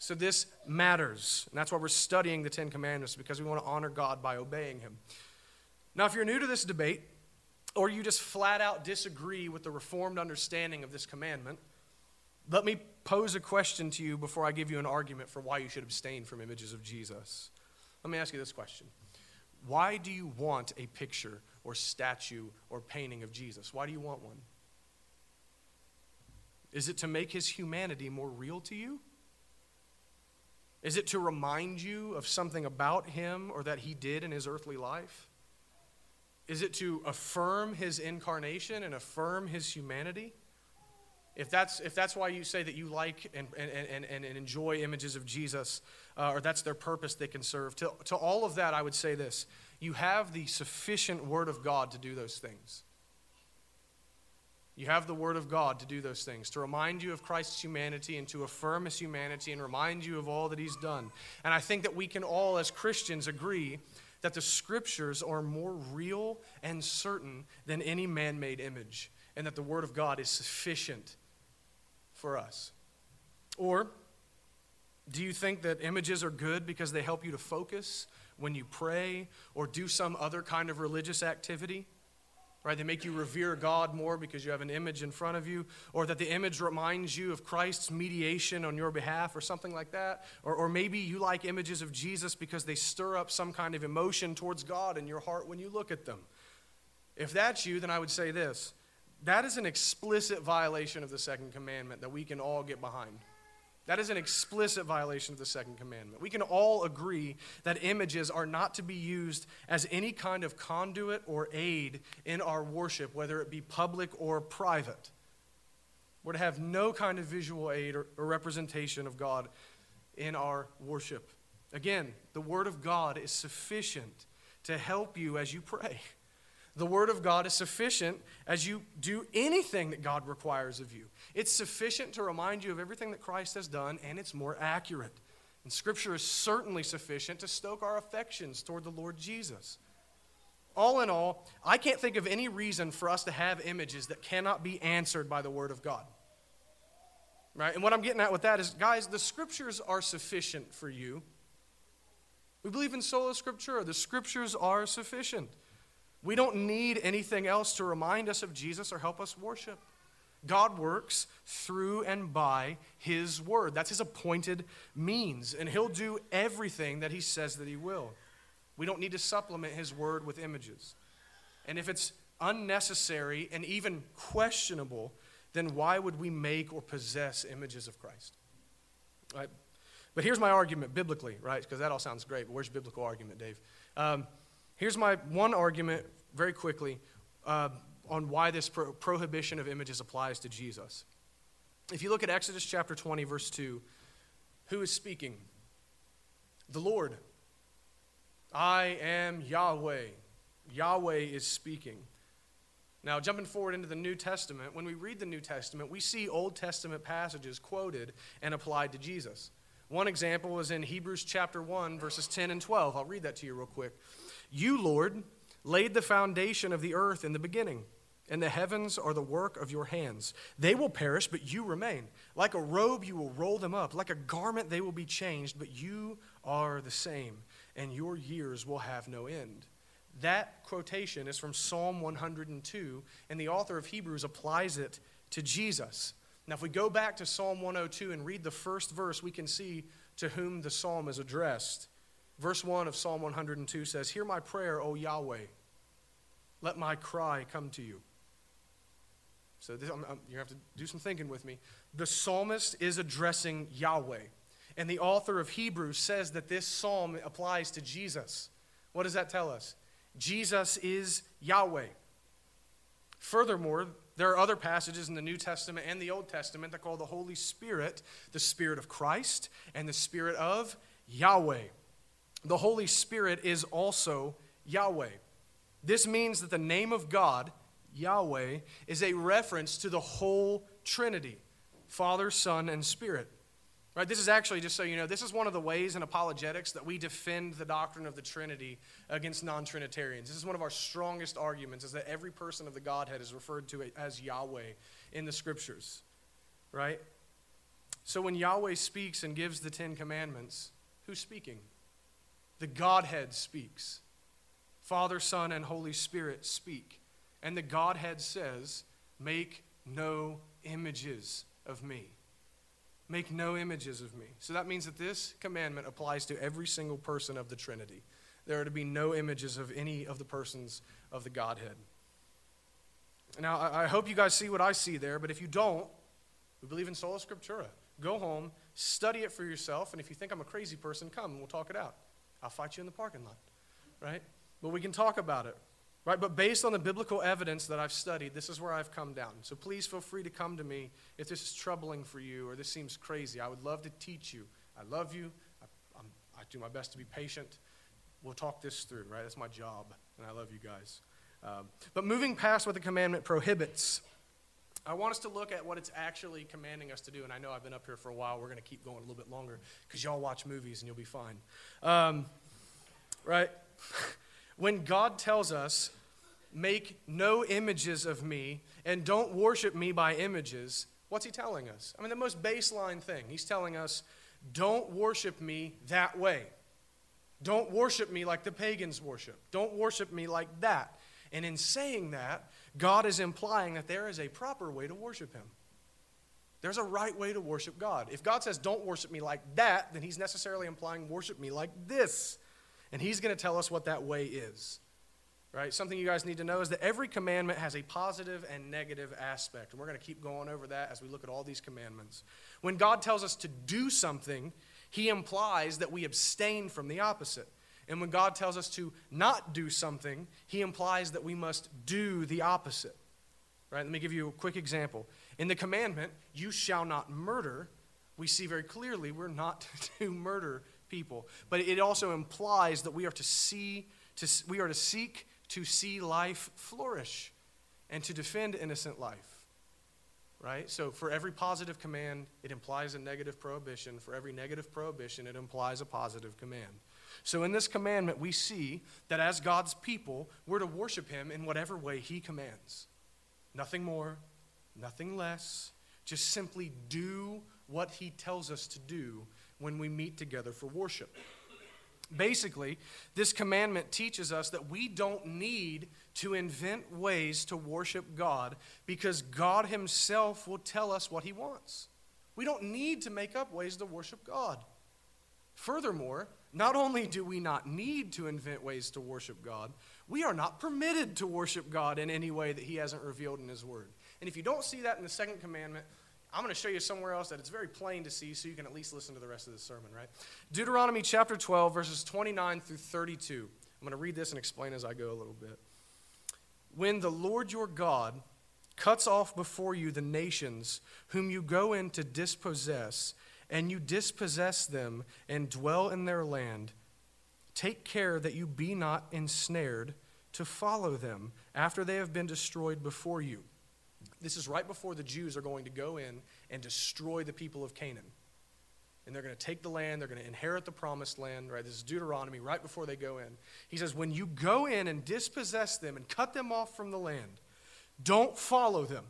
[0.00, 1.46] So this matters.
[1.50, 4.36] And that's why we're studying the Ten Commandments, because we want to honor God by
[4.36, 4.96] obeying Him.
[5.94, 7.02] Now, if you're new to this debate,
[7.76, 11.58] or you just flat out disagree with the Reformed understanding of this commandment,
[12.50, 15.58] let me pose a question to you before I give you an argument for why
[15.58, 17.50] you should abstain from images of Jesus.
[18.02, 18.86] Let me ask you this question
[19.66, 23.74] Why do you want a picture or statue or painting of Jesus?
[23.74, 24.38] Why do you want one?
[26.72, 29.00] Is it to make his humanity more real to you?
[30.82, 34.46] Is it to remind you of something about him or that he did in his
[34.46, 35.28] earthly life?
[36.48, 40.32] Is it to affirm his incarnation and affirm his humanity?
[41.36, 44.82] If that's, if that's why you say that you like and, and, and, and enjoy
[44.82, 45.80] images of Jesus,
[46.16, 48.94] uh, or that's their purpose they can serve, to, to all of that, I would
[48.94, 49.46] say this
[49.78, 52.82] you have the sufficient Word of God to do those things.
[54.80, 57.62] You have the Word of God to do those things, to remind you of Christ's
[57.62, 61.10] humanity and to affirm his humanity and remind you of all that he's done.
[61.44, 63.80] And I think that we can all, as Christians, agree
[64.22, 69.54] that the Scriptures are more real and certain than any man made image, and that
[69.54, 71.16] the Word of God is sufficient
[72.14, 72.72] for us.
[73.58, 73.90] Or
[75.10, 78.06] do you think that images are good because they help you to focus
[78.38, 81.86] when you pray or do some other kind of religious activity?
[82.62, 82.76] Right?
[82.76, 85.66] They make you revere God more because you have an image in front of you,
[85.92, 89.92] or that the image reminds you of Christ's mediation on your behalf, or something like
[89.92, 90.24] that.
[90.42, 93.84] Or, or maybe you like images of Jesus because they stir up some kind of
[93.84, 96.18] emotion towards God in your heart when you look at them.
[97.16, 98.74] If that's you, then I would say this
[99.24, 103.18] that is an explicit violation of the second commandment that we can all get behind.
[103.86, 106.22] That is an explicit violation of the second commandment.
[106.22, 110.56] We can all agree that images are not to be used as any kind of
[110.56, 115.10] conduit or aid in our worship, whether it be public or private.
[116.22, 119.48] We're to have no kind of visual aid or, or representation of God
[120.16, 121.30] in our worship.
[121.72, 124.26] Again, the Word of God is sufficient
[124.64, 125.98] to help you as you pray.
[126.80, 128.16] The Word of God is sufficient
[128.46, 131.04] as you do anything that God requires of you.
[131.34, 135.12] It's sufficient to remind you of everything that Christ has done, and it's more accurate.
[135.62, 139.76] And Scripture is certainly sufficient to stoke our affections toward the Lord Jesus.
[140.74, 144.22] All in all, I can't think of any reason for us to have images that
[144.22, 146.06] cannot be answered by the Word of God.
[147.54, 147.74] Right?
[147.74, 151.22] And what I'm getting at with that is, guys, the Scriptures are sufficient for you.
[152.62, 153.84] We believe in sola scriptura.
[153.84, 155.50] The Scriptures are sufficient.
[156.22, 159.78] We don't need anything else to remind us of Jesus or help us worship.
[160.46, 163.74] God works through and by His Word.
[163.74, 168.10] That's His appointed means, and He'll do everything that He says that He will.
[168.76, 170.94] We don't need to supplement His Word with images.
[171.66, 175.12] And if it's unnecessary and even questionable,
[175.52, 178.36] then why would we make or possess images of Christ?
[179.34, 179.48] Right?
[180.14, 181.62] But here's my argument biblically, right?
[181.62, 183.60] Because that all sounds great, but where's biblical argument, Dave?
[183.96, 184.26] Um,
[184.80, 186.98] here's my one argument, very quickly,
[187.46, 187.68] uh,
[188.08, 191.04] on why this pro- prohibition of images applies to Jesus.
[191.92, 193.80] If you look at Exodus chapter 20, verse 2,
[194.66, 195.36] who is speaking?
[196.70, 197.16] The Lord.
[198.52, 200.06] I am Yahweh.
[200.72, 201.98] Yahweh is speaking.
[203.02, 206.28] Now, jumping forward into the New Testament, when we read the New Testament, we see
[206.28, 209.50] Old Testament passages quoted and applied to Jesus.
[209.88, 212.96] One example is in Hebrews chapter 1, verses 10 and 12.
[212.96, 213.92] I'll read that to you real quick.
[214.50, 215.22] You, Lord,
[215.64, 217.84] laid the foundation of the earth in the beginning,
[218.28, 220.34] and the heavens are the work of your hands.
[220.58, 222.08] They will perish, but you remain.
[222.34, 223.94] Like a robe, you will roll them up.
[223.94, 227.38] Like a garment, they will be changed, but you are the same,
[227.76, 229.66] and your years will have no end.
[230.20, 236.14] That quotation is from Psalm 102, and the author of Hebrews applies it to Jesus.
[236.46, 239.46] Now, if we go back to Psalm 102 and read the first verse, we can
[239.46, 239.84] see
[240.16, 241.88] to whom the psalm is addressed.
[242.40, 245.46] Verse 1 of Psalm 102 says, Hear my prayer, O Yahweh.
[246.62, 248.00] Let my cry come to you.
[249.58, 251.58] So this, I'm, I'm, you have to do some thinking with me.
[251.94, 254.22] The psalmist is addressing Yahweh.
[254.78, 258.48] And the author of Hebrews says that this psalm applies to Jesus.
[258.92, 259.74] What does that tell us?
[260.16, 261.88] Jesus is Yahweh.
[263.18, 266.96] Furthermore, there are other passages in the New Testament and the Old Testament that call
[266.96, 268.00] the Holy Spirit
[268.32, 270.74] the Spirit of Christ and the Spirit of
[271.06, 271.64] Yahweh.
[272.44, 275.10] The Holy Spirit is also Yahweh.
[275.82, 277.52] This means that the name of God,
[277.94, 281.38] Yahweh, is a reference to the whole Trinity
[281.88, 283.28] Father, Son, and Spirit.
[283.96, 286.02] Right, this is actually, just so you know, this is one of the ways in
[286.02, 290.28] apologetics that we defend the doctrine of the Trinity against non Trinitarians.
[290.28, 293.34] This is one of our strongest arguments, is that every person of the Godhead is
[293.34, 294.74] referred to as Yahweh
[295.12, 296.02] in the Scriptures.
[296.70, 297.00] Right?
[298.04, 300.70] So when Yahweh speaks and gives the Ten Commandments,
[301.06, 301.58] who's speaking?
[302.60, 304.00] The Godhead speaks.
[304.82, 307.00] Father, Son, and Holy Spirit speak.
[307.42, 308.84] And the Godhead says,
[309.18, 312.12] Make no images of me.
[313.08, 314.26] Make no images of me.
[314.38, 318.02] So that means that this commandment applies to every single person of the Trinity.
[318.46, 321.76] There are to be no images of any of the persons of the Godhead.
[323.38, 325.86] Now, I hope you guys see what I see there, but if you don't,
[326.62, 327.66] we believe in sola scriptura.
[328.00, 331.32] Go home, study it for yourself, and if you think I'm a crazy person, come
[331.32, 331.94] and we'll talk it out.
[332.42, 333.38] I'll fight you in the parking lot,
[334.00, 334.22] right?
[334.62, 335.56] But we can talk about it.
[336.06, 336.18] Right?
[336.18, 339.32] But based on the biblical evidence that I've studied, this is where I've come down.
[339.42, 342.56] So please feel free to come to me if this is troubling for you or
[342.56, 343.38] this seems crazy.
[343.38, 344.46] I would love to teach you.
[344.78, 345.30] I love you.
[345.62, 345.66] I,
[346.40, 347.58] I do my best to be patient.
[348.22, 349.22] We'll talk this through, right?
[349.22, 351.02] That's my job, and I love you guys.
[351.42, 354.00] Um, but moving past what the commandment prohibits,
[354.86, 357.24] I want us to look at what it's actually commanding us to do.
[357.24, 358.38] And I know I've been up here for a while.
[358.40, 360.96] We're going to keep going a little bit longer because y'all watch movies and you'll
[360.96, 361.36] be fine.
[361.82, 362.26] Um,
[363.24, 363.50] right?
[364.56, 365.90] when God tells us,
[366.52, 371.94] make no images of me and don't worship me by images, what's he telling us?
[371.98, 373.24] I mean, the most baseline thing.
[373.28, 374.02] He's telling us,
[374.52, 376.44] don't worship me that way.
[377.42, 379.38] Don't worship me like the pagans worship.
[379.50, 380.98] Don't worship me like that.
[381.32, 385.34] And in saying that, God is implying that there is a proper way to worship
[385.34, 385.44] him.
[386.60, 388.08] There's a right way to worship God.
[388.10, 391.70] If God says, don't worship me like that, then he's necessarily implying, worship me like
[391.86, 392.38] this.
[392.92, 394.80] And he's going to tell us what that way is.
[395.52, 395.74] Right?
[395.74, 399.12] Something you guys need to know is that every commandment has a positive and negative
[399.18, 399.72] aspect.
[399.72, 402.22] And we're going to keep going over that as we look at all these commandments.
[402.60, 404.52] When God tells us to do something,
[404.90, 407.48] he implies that we abstain from the opposite.
[407.90, 412.24] And when God tells us to not do something, he implies that we must do
[412.24, 412.96] the opposite.
[413.70, 413.82] Right?
[413.82, 415.06] Let me give you a quick example.
[415.38, 417.68] In the commandment, you shall not murder,
[418.16, 419.66] we see very clearly we're not
[419.98, 421.26] to murder people.
[421.48, 425.64] But it also implies that we are to see, to, we are to seek to
[425.64, 427.32] see life flourish
[427.90, 429.18] and to defend innocent life.
[430.40, 430.70] Right?
[430.70, 433.98] So for every positive command, it implies a negative prohibition.
[433.98, 436.80] For every negative prohibition, it implies a positive command.
[437.22, 441.46] So in this commandment, we see that as God's people, we're to worship Him in
[441.46, 442.86] whatever way He commands.
[443.54, 444.18] Nothing more,
[444.80, 445.72] nothing less.
[446.04, 449.26] Just simply do what He tells us to do
[449.58, 451.14] when we meet together for worship.
[452.16, 452.78] Basically,
[453.14, 459.22] this commandment teaches us that we don't need to invent ways to worship God because
[459.22, 461.88] God Himself will tell us what He wants.
[462.34, 464.58] We don't need to make up ways to worship God.
[465.60, 469.74] Furthermore, not only do we not need to invent ways to worship God,
[470.08, 473.48] we are not permitted to worship God in any way that He hasn't revealed in
[473.48, 473.90] His Word.
[474.22, 475.84] And if you don't see that in the second commandment,
[476.32, 478.54] I'm going to show you somewhere else that it's very plain to see so you
[478.54, 480.08] can at least listen to the rest of the sermon, right?
[480.50, 483.46] Deuteronomy chapter 12, verses 29 through 32.
[483.82, 485.58] I'm going to read this and explain as I go a little bit.
[486.74, 488.14] When the Lord your God
[488.76, 493.12] cuts off before you the nations whom you go in to dispossess,
[493.50, 496.72] and you dispossess them and dwell in their land,
[497.54, 499.94] take care that you be not ensnared
[500.32, 503.42] to follow them after they have been destroyed before you.
[504.20, 507.64] This is right before the Jews are going to go in and destroy the people
[507.64, 508.04] of Canaan.
[509.06, 511.64] And they're going to take the land, they're going to inherit the promised land, right?
[511.64, 513.38] This is Deuteronomy right before they go in.
[513.68, 516.98] He says, When you go in and dispossess them and cut them off from the
[516.98, 517.40] land,
[518.02, 519.04] don't follow them.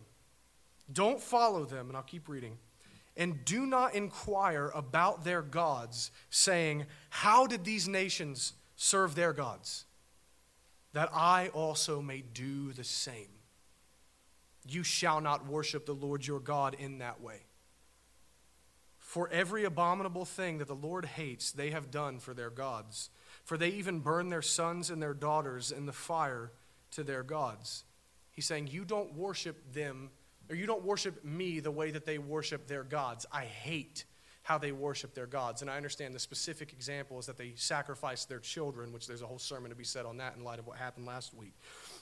[0.90, 1.88] Don't follow them.
[1.88, 2.56] And I'll keep reading.
[3.16, 9.84] And do not inquire about their gods, saying, How did these nations serve their gods?
[10.92, 13.28] That I also may do the same.
[14.66, 17.42] You shall not worship the Lord your God in that way.
[18.98, 23.10] For every abominable thing that the Lord hates, they have done for their gods.
[23.44, 26.52] For they even burn their sons and their daughters in the fire
[26.92, 27.84] to their gods.
[28.30, 30.10] He's saying, You don't worship them,
[30.50, 33.24] or you don't worship me the way that they worship their gods.
[33.32, 34.04] I hate
[34.42, 35.62] how they worship their gods.
[35.62, 39.26] And I understand the specific example is that they sacrifice their children, which there's a
[39.26, 41.54] whole sermon to be said on that in light of what happened last week.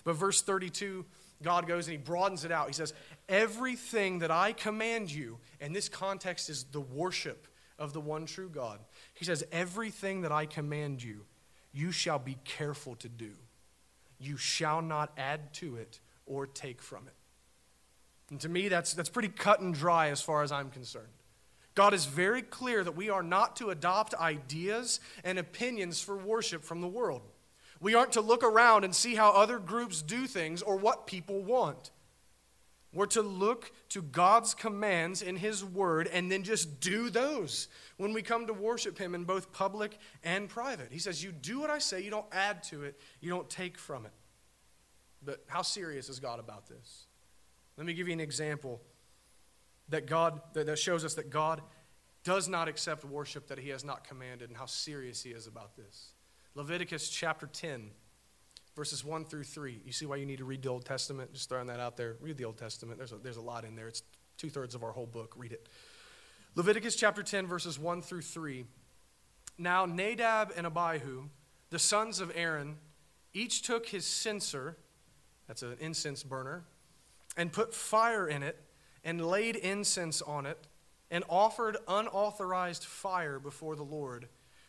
[0.04, 1.04] But verse 32
[1.40, 2.66] God goes and he broadens it out.
[2.66, 2.94] He says,
[3.28, 7.46] Everything that I command you, and this context is the worship
[7.78, 8.80] of the one true God.
[9.14, 11.26] He says, Everything that I command you,
[11.72, 13.32] you shall be careful to do.
[14.18, 17.14] You shall not add to it or take from it.
[18.31, 21.09] And to me, that's, that's pretty cut and dry as far as I'm concerned.
[21.75, 26.64] God is very clear that we are not to adopt ideas and opinions for worship
[26.64, 27.23] from the world.
[27.81, 31.41] We aren't to look around and see how other groups do things or what people
[31.41, 31.93] want.
[32.93, 38.12] We're to look to God's commands in His Word and then just do those when
[38.12, 40.88] we come to worship Him in both public and private.
[40.91, 43.79] He says, You do what I say, you don't add to it, you don't take
[43.79, 44.12] from it.
[45.23, 47.05] But how serious is God about this?
[47.79, 48.83] Let me give you an example
[49.88, 51.62] that God that shows us that God
[52.25, 55.77] does not accept worship that He has not commanded and how serious He is about
[55.77, 56.12] this.
[56.57, 57.91] Leviticus chapter 10,
[58.75, 59.81] verses 1 through 3.
[59.87, 61.33] You see why you need to read the Old Testament?
[61.33, 62.17] Just throwing that out there.
[62.21, 62.99] Read the Old Testament.
[62.99, 63.87] There's a, there's a lot in there.
[63.87, 64.03] It's
[64.37, 65.35] two thirds of our whole book.
[65.37, 65.69] Read it.
[66.57, 68.64] Leviticus chapter 10, verses 1 through 3.
[69.57, 71.29] Now Nadab and Abihu,
[71.71, 72.77] the sons of Aaron,
[73.33, 74.77] each took his censer,
[75.47, 76.64] that's an incense burner,
[77.38, 78.61] and put fire in it,
[79.03, 80.66] and laid incense on it,
[81.11, 84.29] and offered unauthorized fire before the Lord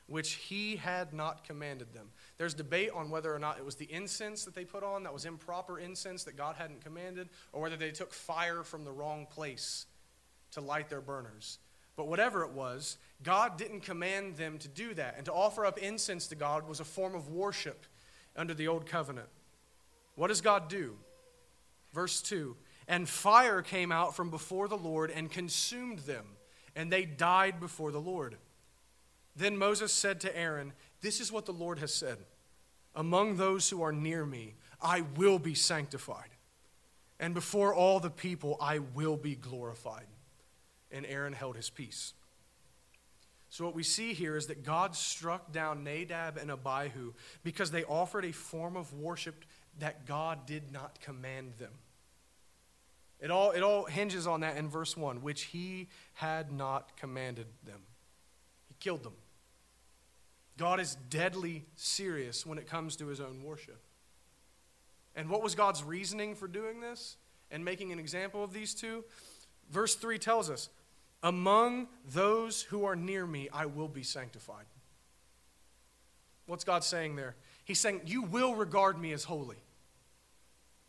[0.09, 2.07] which he had not commanded them.
[2.37, 5.13] There's debate on whether or not it was the incense that they put on that
[5.13, 9.27] was improper incense that God hadn't commanded, or whether they took fire from the wrong
[9.29, 9.85] place
[10.51, 11.59] to light their burners.
[11.95, 15.15] But whatever it was, God didn't command them to do that.
[15.17, 17.85] And to offer up incense to God was a form of worship
[18.35, 19.27] under the old covenant.
[20.15, 20.97] What does God do?
[21.93, 22.55] Verse 2
[22.87, 26.25] And fire came out from before the Lord and consumed them,
[26.75, 28.37] and they died before the Lord.
[29.35, 32.17] Then Moses said to Aaron, This is what the Lord has said
[32.95, 36.29] Among those who are near me, I will be sanctified,
[37.19, 40.07] and before all the people, I will be glorified.
[40.91, 42.13] And Aaron held his peace.
[43.51, 47.83] So, what we see here is that God struck down Nadab and Abihu because they
[47.83, 49.43] offered a form of worship
[49.79, 51.71] that God did not command them.
[53.19, 57.47] It all, it all hinges on that in verse 1, which he had not commanded
[57.65, 57.81] them.
[58.69, 59.13] He killed them.
[60.57, 63.79] God is deadly serious when it comes to his own worship.
[65.15, 67.17] And what was God's reasoning for doing this
[67.51, 69.03] and making an example of these two?
[69.69, 70.69] Verse 3 tells us,
[71.21, 74.65] Among those who are near me, I will be sanctified.
[76.45, 77.35] What's God saying there?
[77.65, 79.57] He's saying, You will regard me as holy.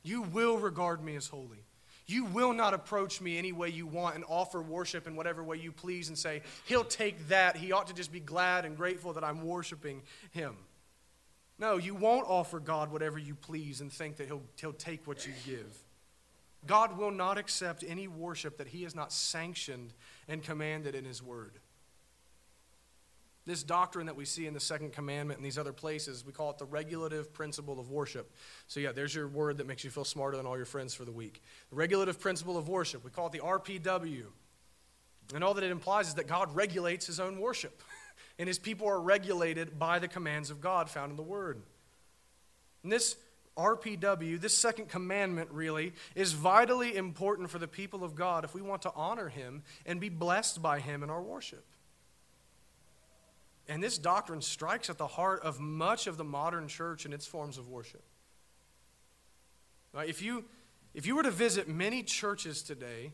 [0.03, 1.65] You will regard me as holy.
[2.07, 5.59] You will not approach me any way you want and offer worship in whatever way
[5.59, 7.57] you please and say, He'll take that.
[7.57, 10.03] He ought to just be glad and grateful that I'm worshiping
[10.33, 10.57] Him.
[11.59, 15.27] No, you won't offer God whatever you please and think that He'll, he'll take what
[15.27, 15.79] you give.
[16.67, 19.93] God will not accept any worship that He has not sanctioned
[20.27, 21.61] and commanded in His Word.
[23.51, 26.51] This doctrine that we see in the second commandment and these other places, we call
[26.51, 28.33] it the regulative principle of worship.
[28.69, 31.05] So, yeah, there's your word that makes you feel smarter than all your friends for
[31.05, 31.43] the week.
[31.71, 34.27] The regulative principle of worship, we call it the RPW.
[35.35, 37.83] And all that it implies is that God regulates his own worship,
[38.39, 41.61] and his people are regulated by the commands of God found in the word.
[42.85, 43.17] And this
[43.57, 48.63] RPW, this second commandment really, is vitally important for the people of God if we
[48.63, 51.65] want to honor Him and be blessed by Him in our worship.
[53.71, 57.25] And this doctrine strikes at the heart of much of the modern church and its
[57.25, 58.03] forms of worship.
[59.95, 60.45] If, you,
[60.93, 63.13] if you were to visit many churches today,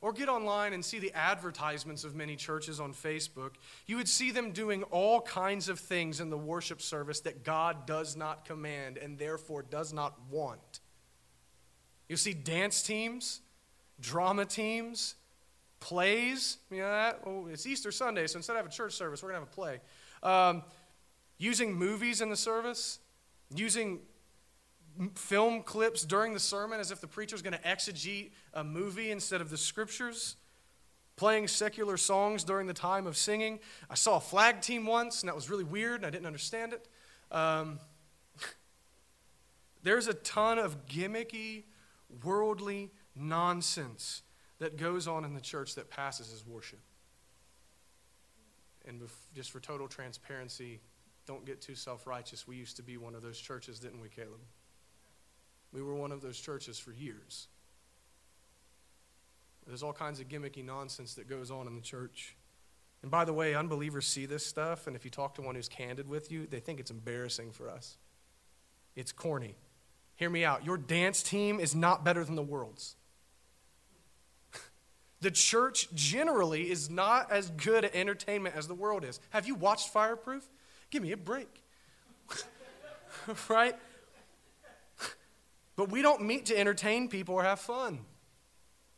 [0.00, 3.54] or get online and see the advertisements of many churches on Facebook,
[3.86, 7.84] you would see them doing all kinds of things in the worship service that God
[7.84, 10.78] does not command and therefore does not want.
[12.08, 13.40] You'll see dance teams,
[14.00, 15.16] drama teams,
[15.80, 16.58] plays.
[16.70, 17.20] You know that?
[17.26, 19.54] Oh, it's Easter Sunday, so instead of a church service, we're going to have a
[19.54, 19.80] play.
[20.22, 20.62] Um,
[21.38, 22.98] using movies in the service,
[23.54, 24.00] using
[25.14, 29.40] film clips during the sermon as if the preacher's going to exegete a movie instead
[29.40, 30.36] of the scriptures,
[31.16, 33.60] playing secular songs during the time of singing.
[33.88, 36.72] I saw a flag team once, and that was really weird, and I didn't understand
[36.72, 36.88] it.
[37.30, 37.78] Um,
[39.82, 41.64] there's a ton of gimmicky,
[42.24, 44.22] worldly nonsense
[44.58, 46.80] that goes on in the church that passes as worship.
[48.86, 49.02] And
[49.34, 50.80] just for total transparency,
[51.26, 52.46] don't get too self righteous.
[52.46, 54.40] We used to be one of those churches, didn't we, Caleb?
[55.72, 57.48] We were one of those churches for years.
[59.66, 62.34] There's all kinds of gimmicky nonsense that goes on in the church.
[63.02, 65.68] And by the way, unbelievers see this stuff, and if you talk to one who's
[65.68, 67.98] candid with you, they think it's embarrassing for us.
[68.96, 69.54] It's corny.
[70.16, 70.64] Hear me out.
[70.64, 72.96] Your dance team is not better than the world's.
[75.20, 79.20] The church generally is not as good at entertainment as the world is.
[79.30, 80.48] Have you watched Fireproof?
[80.90, 81.62] Give me a break.
[83.48, 83.76] right?
[85.76, 88.00] But we don't meet to entertain people or have fun.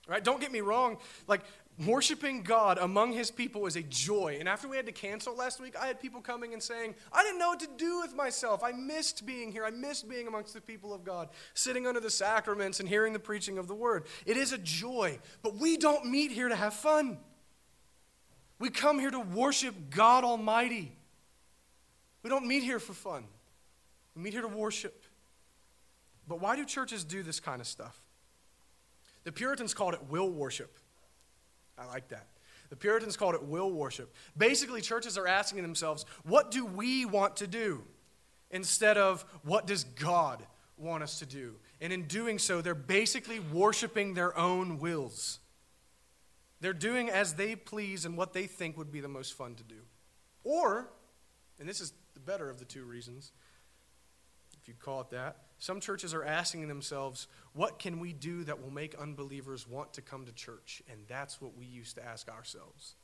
[0.08, 0.24] Right?
[0.24, 0.98] Don't get me wrong.
[1.28, 1.42] Like,
[1.86, 4.36] worshiping God among his people is a joy.
[4.38, 7.22] And after we had to cancel last week, I had people coming and saying, I
[7.22, 8.62] didn't know what to do with myself.
[8.62, 9.64] I missed being here.
[9.64, 13.18] I missed being amongst the people of God, sitting under the sacraments and hearing the
[13.18, 14.04] preaching of the word.
[14.26, 15.18] It is a joy.
[15.42, 17.18] But we don't meet here to have fun.
[18.58, 20.92] We come here to worship God Almighty.
[22.22, 23.24] We don't meet here for fun.
[24.14, 25.02] We meet here to worship.
[26.28, 28.00] But why do churches do this kind of stuff?
[29.24, 30.76] The Puritans called it will worship.
[31.80, 32.26] I like that.
[32.68, 34.14] The Puritans called it will worship.
[34.36, 37.82] Basically, churches are asking themselves, what do we want to do?
[38.50, 40.44] Instead of, what does God
[40.76, 41.54] want us to do?
[41.80, 45.40] And in doing so, they're basically worshiping their own wills.
[46.60, 49.62] They're doing as they please and what they think would be the most fun to
[49.64, 49.80] do.
[50.44, 50.88] Or,
[51.58, 53.32] and this is the better of the two reasons,
[54.60, 58.62] if you call it that, some churches are asking themselves, what can we do that
[58.62, 60.82] will make unbelievers want to come to church?
[60.90, 62.94] And that's what we used to ask ourselves.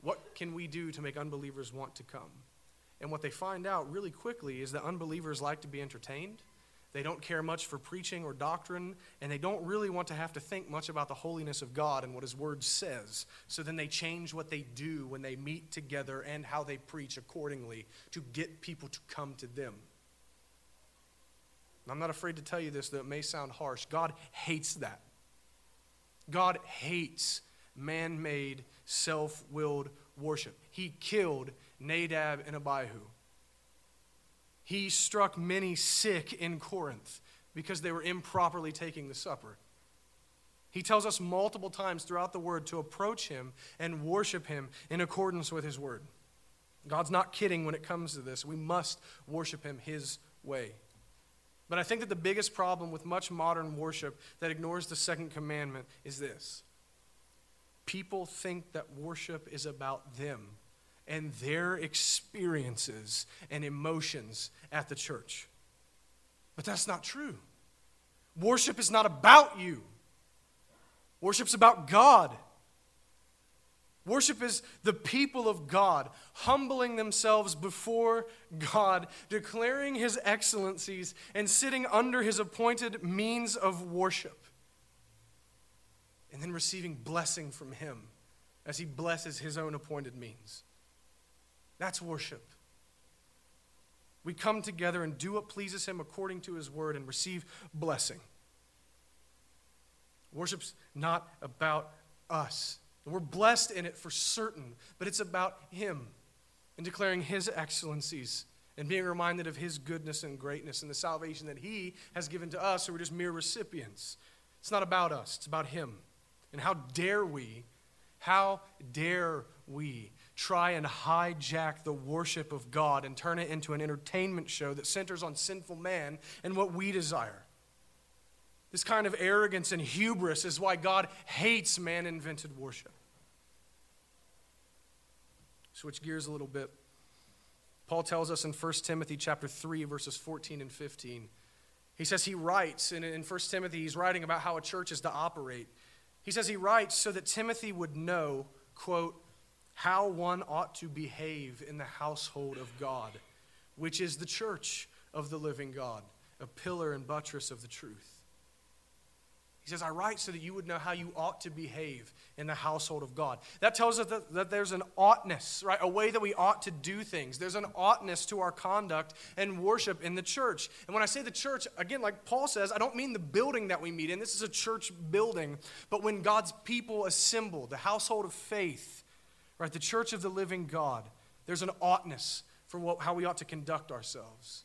[0.00, 2.30] What can we do to make unbelievers want to come?
[3.02, 6.42] And what they find out really quickly is that unbelievers like to be entertained.
[6.94, 10.32] They don't care much for preaching or doctrine, and they don't really want to have
[10.34, 13.26] to think much about the holiness of God and what His Word says.
[13.46, 17.18] So then they change what they do when they meet together and how they preach
[17.18, 19.74] accordingly to get people to come to them.
[21.90, 23.86] I'm not afraid to tell you this, though it may sound harsh.
[23.86, 25.00] God hates that.
[26.30, 27.40] God hates
[27.76, 29.88] man made, self willed
[30.20, 30.58] worship.
[30.70, 33.00] He killed Nadab and Abihu.
[34.64, 37.20] He struck many sick in Corinth
[37.54, 39.58] because they were improperly taking the supper.
[40.70, 45.00] He tells us multiple times throughout the word to approach him and worship him in
[45.02, 46.02] accordance with his word.
[46.88, 48.44] God's not kidding when it comes to this.
[48.44, 50.72] We must worship him his way.
[51.72, 55.30] But I think that the biggest problem with much modern worship that ignores the second
[55.30, 56.64] commandment is this
[57.86, 60.48] people think that worship is about them
[61.08, 65.48] and their experiences and emotions at the church.
[66.56, 67.38] But that's not true.
[68.38, 69.82] Worship is not about you,
[71.22, 72.36] worship's about God.
[74.04, 78.26] Worship is the people of God humbling themselves before
[78.58, 84.46] God, declaring his excellencies, and sitting under his appointed means of worship.
[86.32, 88.08] And then receiving blessing from him
[88.66, 90.64] as he blesses his own appointed means.
[91.78, 92.48] That's worship.
[94.24, 97.44] We come together and do what pleases him according to his word and receive
[97.74, 98.20] blessing.
[100.32, 101.90] Worship's not about
[102.30, 102.78] us.
[103.04, 106.08] We're blessed in it for certain, but it's about Him
[106.76, 108.46] and declaring His excellencies
[108.78, 112.48] and being reminded of His goodness and greatness and the salvation that He has given
[112.50, 114.16] to us, who are just mere recipients.
[114.60, 115.98] It's not about us, it's about Him.
[116.52, 117.64] And how dare we,
[118.18, 118.60] how
[118.92, 124.48] dare we try and hijack the worship of God and turn it into an entertainment
[124.48, 127.41] show that centers on sinful man and what we desire.
[128.72, 132.92] This kind of arrogance and hubris is why God hates man invented worship.
[135.74, 136.70] Switch gears a little bit.
[137.86, 141.28] Paul tells us in 1 Timothy chapter 3 verses 14 and 15.
[141.94, 145.02] He says he writes and in 1 Timothy he's writing about how a church is
[145.02, 145.68] to operate.
[146.22, 149.22] He says he writes so that Timothy would know, quote,
[149.74, 153.10] how one ought to behave in the household of God,
[153.76, 156.02] which is the church of the living God,
[156.40, 158.21] a pillar and buttress of the truth.
[159.62, 162.48] He says, I write so that you would know how you ought to behave in
[162.48, 163.38] the household of God.
[163.60, 165.78] That tells us that, that there's an oughtness, right?
[165.80, 167.38] A way that we ought to do things.
[167.38, 170.68] There's an oughtness to our conduct and worship in the church.
[170.88, 173.68] And when I say the church, again, like Paul says, I don't mean the building
[173.68, 174.18] that we meet in.
[174.18, 175.58] This is a church building.
[175.90, 179.04] But when God's people assemble, the household of faith,
[179.58, 179.72] right?
[179.72, 181.04] The church of the living God,
[181.46, 184.64] there's an oughtness for what, how we ought to conduct ourselves.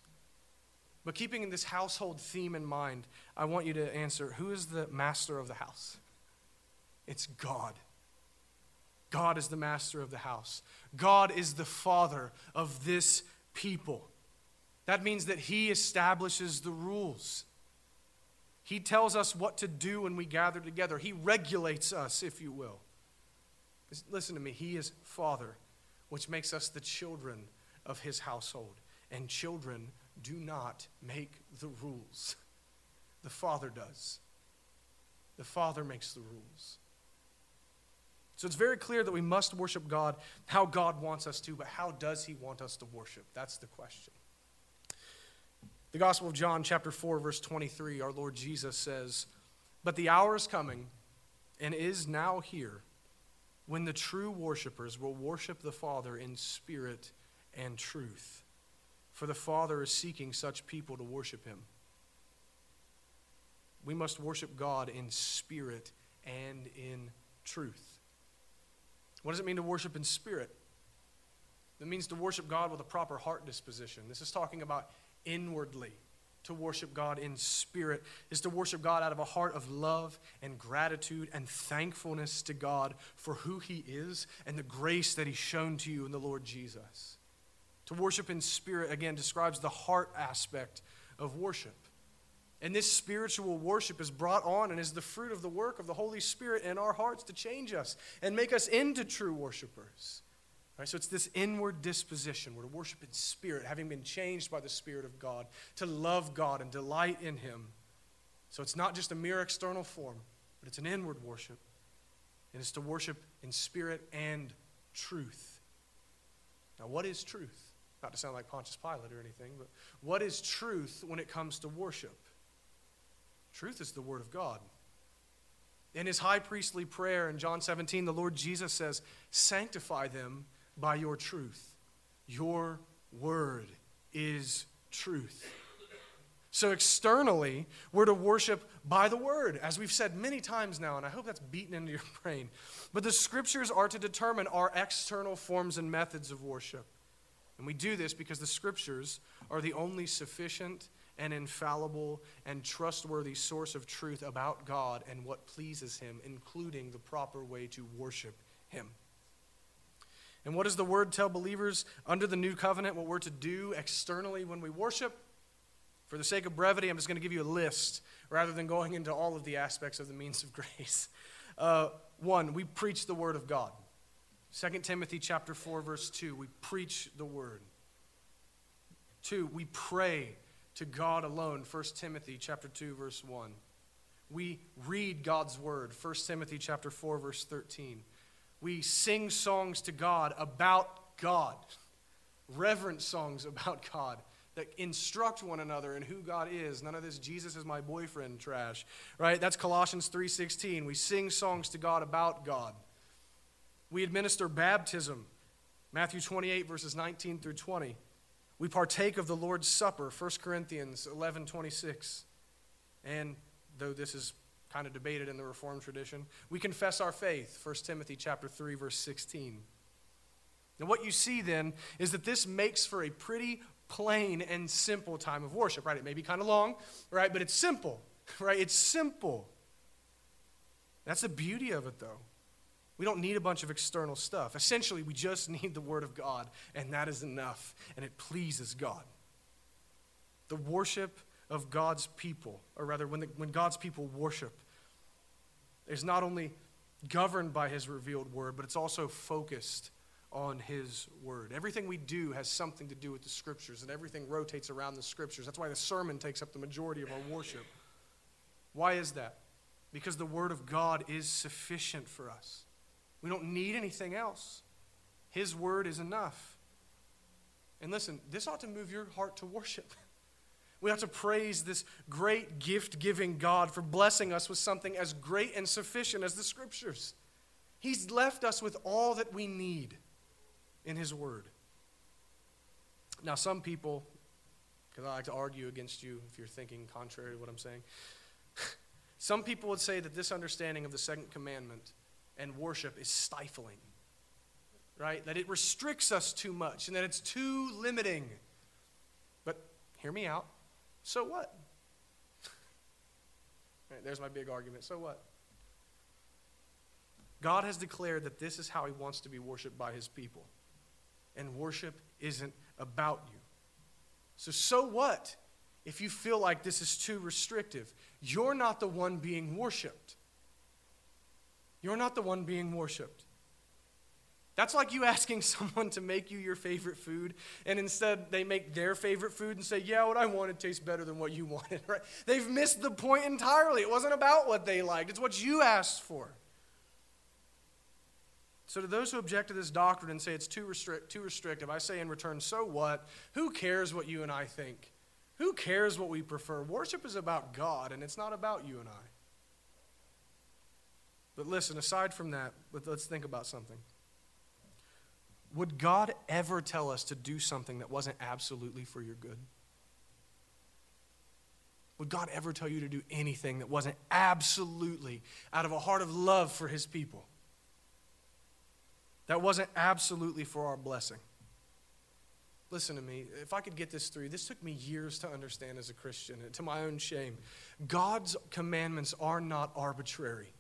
[1.07, 3.07] But keeping this household theme in mind,
[3.37, 5.97] I want you to answer who is the master of the house?
[7.05, 7.75] It's God.
[9.11, 10.63] God is the master of the house.
[10.95, 13.23] God is the father of this
[13.53, 14.09] people.
[14.87, 17.45] That means that He establishes the rules.
[18.63, 20.97] He tells us what to do when we gather together.
[20.97, 22.79] He regulates us, if you will.
[24.09, 24.51] Listen to me.
[24.51, 25.55] He is Father,
[26.09, 27.45] which makes us the children
[27.85, 28.81] of His household.
[29.09, 32.35] And children do not make the rules.
[33.27, 34.19] The Father does.
[35.35, 36.77] The Father makes the rules.
[38.37, 40.15] So it's very clear that we must worship God
[40.45, 43.25] how God wants us to, but how does He want us to worship?
[43.33, 44.13] That's the question.
[45.91, 49.25] The Gospel of John, chapter 4, verse 23, our Lord Jesus says,
[49.83, 50.87] But the hour is coming
[51.59, 52.83] and is now here
[53.65, 57.11] when the true worshipers will worship the Father in spirit
[57.53, 58.45] and truth
[59.17, 61.57] for the Father is seeking such people to worship him.
[63.85, 65.91] We must worship God in spirit
[66.25, 67.11] and in
[67.45, 67.99] truth.
[69.23, 70.53] What does it mean to worship in spirit?
[71.79, 74.03] It means to worship God with a proper heart disposition.
[74.07, 74.89] This is talking about
[75.25, 75.91] inwardly.
[76.43, 80.17] To worship God in spirit is to worship God out of a heart of love
[80.41, 85.35] and gratitude and thankfulness to God for who He is and the grace that He's
[85.35, 87.17] shown to you in the Lord Jesus.
[87.87, 90.81] To worship in spirit, again, describes the heart aspect
[91.19, 91.75] of worship.
[92.61, 95.85] And this spiritual worship is brought on and is the fruit of the work of
[95.85, 100.23] the Holy Spirit in our hearts to change us and make us into true worshipers.
[100.77, 102.55] Right, so it's this inward disposition.
[102.55, 105.47] We're to worship in spirit, having been changed by the Spirit of God,
[105.77, 107.69] to love God and delight in Him.
[108.51, 110.17] So it's not just a mere external form,
[110.59, 111.57] but it's an inward worship.
[112.53, 114.53] And it's to worship in spirit and
[114.93, 115.61] truth.
[116.79, 117.73] Now, what is truth?
[118.03, 119.67] Not to sound like Pontius Pilate or anything, but
[120.01, 122.15] what is truth when it comes to worship?
[123.57, 124.59] Truth is the Word of God.
[125.95, 129.01] In his high priestly prayer in John 17, the Lord Jesus says,
[129.31, 130.45] Sanctify them
[130.77, 131.73] by your truth.
[132.27, 132.79] Your
[133.11, 133.65] word
[134.13, 135.51] is truth.
[136.51, 141.05] So, externally, we're to worship by the word, as we've said many times now, and
[141.05, 142.49] I hope that's beaten into your brain.
[142.93, 146.85] But the scriptures are to determine our external forms and methods of worship.
[147.57, 150.89] And we do this because the scriptures are the only sufficient
[151.19, 156.99] and infallible and trustworthy source of truth about God and what pleases Him, including the
[156.99, 158.35] proper way to worship
[158.69, 158.87] Him.
[160.45, 163.73] And what does the word tell believers under the new covenant what we're to do
[163.73, 165.17] externally when we worship?
[166.07, 168.65] For the sake of brevity, I'm just going to give you a list rather than
[168.65, 171.09] going into all of the aspects of the means of grace.
[171.57, 171.89] Uh,
[172.19, 173.71] one, we preach the word of God.
[174.57, 177.61] 2 Timothy chapter 4 verse 2, we preach the word.
[179.23, 180.37] 2, we pray
[180.77, 181.63] to God alone.
[181.69, 183.51] 1 Timothy chapter 2 verse 1.
[184.29, 185.91] We read God's word.
[185.99, 188.01] 1 Timothy chapter 4 verse 13.
[188.61, 191.55] We sing songs to God about God.
[192.55, 194.19] Reverent songs about God
[194.55, 196.81] that instruct one another in who God is.
[196.81, 198.85] None of this Jesus is my boyfriend trash,
[199.19, 199.39] right?
[199.39, 200.85] That's Colossians 3:16.
[200.85, 202.73] We sing songs to God about God.
[203.91, 205.27] We administer baptism,
[205.91, 207.95] Matthew 28, verses 19 through 20.
[208.59, 212.25] We partake of the Lord's Supper, 1 Corinthians 11, 26.
[213.03, 213.35] And
[213.77, 214.33] though this is
[214.69, 218.75] kind of debated in the Reformed tradition, we confess our faith, 1 Timothy chapter 3,
[218.75, 219.61] verse 16.
[220.79, 225.17] Now, what you see then is that this makes for a pretty plain and simple
[225.17, 225.97] time of worship, right?
[225.97, 226.75] It may be kind of long,
[227.09, 227.31] right?
[227.31, 228.01] But it's simple,
[228.39, 228.59] right?
[228.59, 229.47] It's simple.
[231.05, 232.19] That's the beauty of it, though.
[232.97, 234.55] We don't need a bunch of external stuff.
[234.55, 238.73] Essentially, we just need the Word of God, and that is enough, and it pleases
[238.73, 239.03] God.
[240.49, 241.19] The worship
[241.49, 244.53] of God's people, or rather, when, the, when God's people worship,
[245.87, 246.51] is not only
[247.07, 249.91] governed by His revealed Word, but it's also focused
[250.31, 251.53] on His Word.
[251.55, 255.03] Everything we do has something to do with the Scriptures, and everything rotates around the
[255.03, 255.45] Scriptures.
[255.45, 257.65] That's why the sermon takes up the majority of our worship.
[258.73, 259.37] Why is that?
[259.93, 262.65] Because the Word of God is sufficient for us.
[263.21, 264.61] We don't need anything else.
[265.29, 266.57] His Word is enough.
[267.81, 269.93] And listen, this ought to move your heart to worship.
[270.79, 275.11] We ought to praise this great gift giving God for blessing us with something as
[275.11, 277.15] great and sufficient as the Scriptures.
[277.79, 279.97] He's left us with all that we need
[280.85, 281.45] in His Word.
[283.23, 284.05] Now, some people,
[284.91, 287.81] because I like to argue against you if you're thinking contrary to what I'm saying,
[289.17, 291.91] some people would say that this understanding of the second commandment
[292.37, 293.77] and worship is stifling,
[294.97, 295.25] right?
[295.25, 298.29] That it restricts us too much and that it's too limiting.
[299.43, 299.57] But
[299.97, 300.45] hear me out.
[301.03, 301.53] So what?
[303.91, 304.83] right, there's my big argument.
[304.83, 305.21] So what?
[307.41, 310.45] God has declared that this is how he wants to be worshiped by his people.
[311.35, 313.39] And worship isn't about you.
[314.37, 315.35] So, so what
[315.85, 317.93] if you feel like this is too restrictive?
[318.21, 320.15] You're not the one being worshiped.
[321.87, 323.23] You're not the one being worshiped.
[324.57, 327.33] That's like you asking someone to make you your favorite food,
[327.65, 331.05] and instead they make their favorite food and say, Yeah, what I wanted tastes better
[331.05, 332.01] than what you wanted, right?
[332.25, 333.83] They've missed the point entirely.
[333.83, 336.33] It wasn't about what they liked, it's what you asked for.
[338.65, 341.69] So, to those who object to this doctrine and say it's too, restrict, too restrictive,
[341.69, 343.07] I say in return, so what?
[343.31, 344.91] Who cares what you and I think?
[345.35, 346.63] Who cares what we prefer?
[346.63, 349.16] Worship is about God, and it's not about you and I.
[351.37, 353.77] But listen, aside from that, let's think about something.
[355.53, 359.37] Would God ever tell us to do something that wasn't absolutely for your good?
[361.99, 365.21] Would God ever tell you to do anything that wasn't absolutely
[365.53, 367.27] out of a heart of love for his people?
[369.27, 371.17] That wasn't absolutely for our blessing.
[372.69, 373.25] Listen to me.
[373.41, 376.39] If I could get this through, this took me years to understand as a Christian,
[376.43, 377.37] and to my own shame.
[377.87, 380.53] God's commandments are not arbitrary.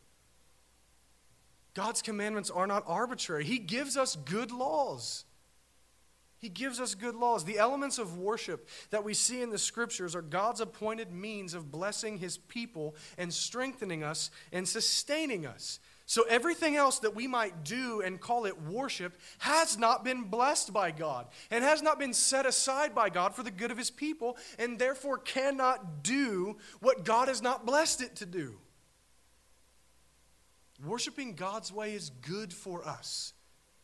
[1.77, 3.45] God's commandments are not arbitrary.
[3.45, 5.25] He gives us good laws.
[6.39, 7.45] He gives us good laws.
[7.45, 11.71] The elements of worship that we see in the scriptures are God's appointed means of
[11.71, 15.79] blessing his people and strengthening us and sustaining us.
[16.07, 20.73] So everything else that we might do and call it worship has not been blessed
[20.73, 23.91] by God and has not been set aside by God for the good of his
[23.91, 28.55] people and therefore cannot do what God has not blessed it to do.
[30.85, 33.33] Worshiping God's way is good for us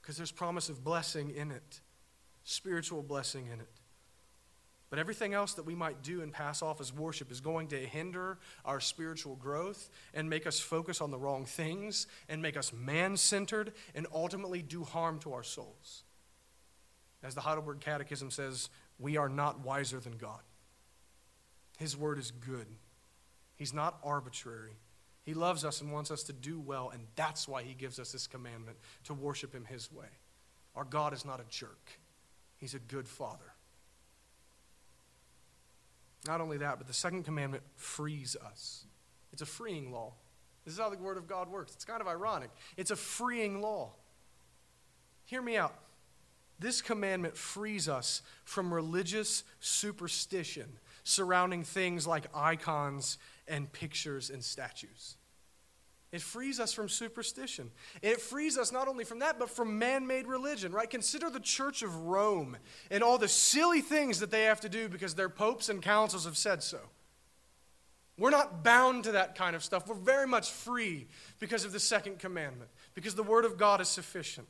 [0.01, 1.81] because there's promise of blessing in it,
[2.43, 3.69] spiritual blessing in it.
[4.89, 7.77] But everything else that we might do and pass off as worship is going to
[7.77, 12.71] hinder our spiritual growth and make us focus on the wrong things and make us
[12.71, 16.03] man centered and ultimately do harm to our souls.
[17.23, 18.69] As the Heidelberg Catechism says,
[18.99, 20.41] we are not wiser than God.
[21.79, 22.67] His word is good,
[23.55, 24.73] He's not arbitrary.
[25.23, 28.11] He loves us and wants us to do well, and that's why He gives us
[28.11, 30.07] this commandment to worship Him His way.
[30.75, 31.91] Our God is not a jerk,
[32.57, 33.53] He's a good Father.
[36.25, 38.85] Not only that, but the second commandment frees us.
[39.33, 40.13] It's a freeing law.
[40.63, 41.73] This is how the Word of God works.
[41.73, 42.49] It's kind of ironic.
[42.77, 43.91] It's a freeing law.
[45.25, 45.75] Hear me out.
[46.59, 53.17] This commandment frees us from religious superstition surrounding things like icons
[53.47, 55.17] and pictures and statues.
[56.11, 57.71] It frees us from superstition.
[58.03, 60.87] It frees us not only from that, but from man made religion, right?
[60.87, 62.55] Consider the Church of Rome
[62.91, 66.25] and all the silly things that they have to do because their popes and councils
[66.25, 66.77] have said so.
[68.15, 69.87] We're not bound to that kind of stuff.
[69.87, 71.07] We're very much free
[71.39, 74.47] because of the second commandment, because the Word of God is sufficient.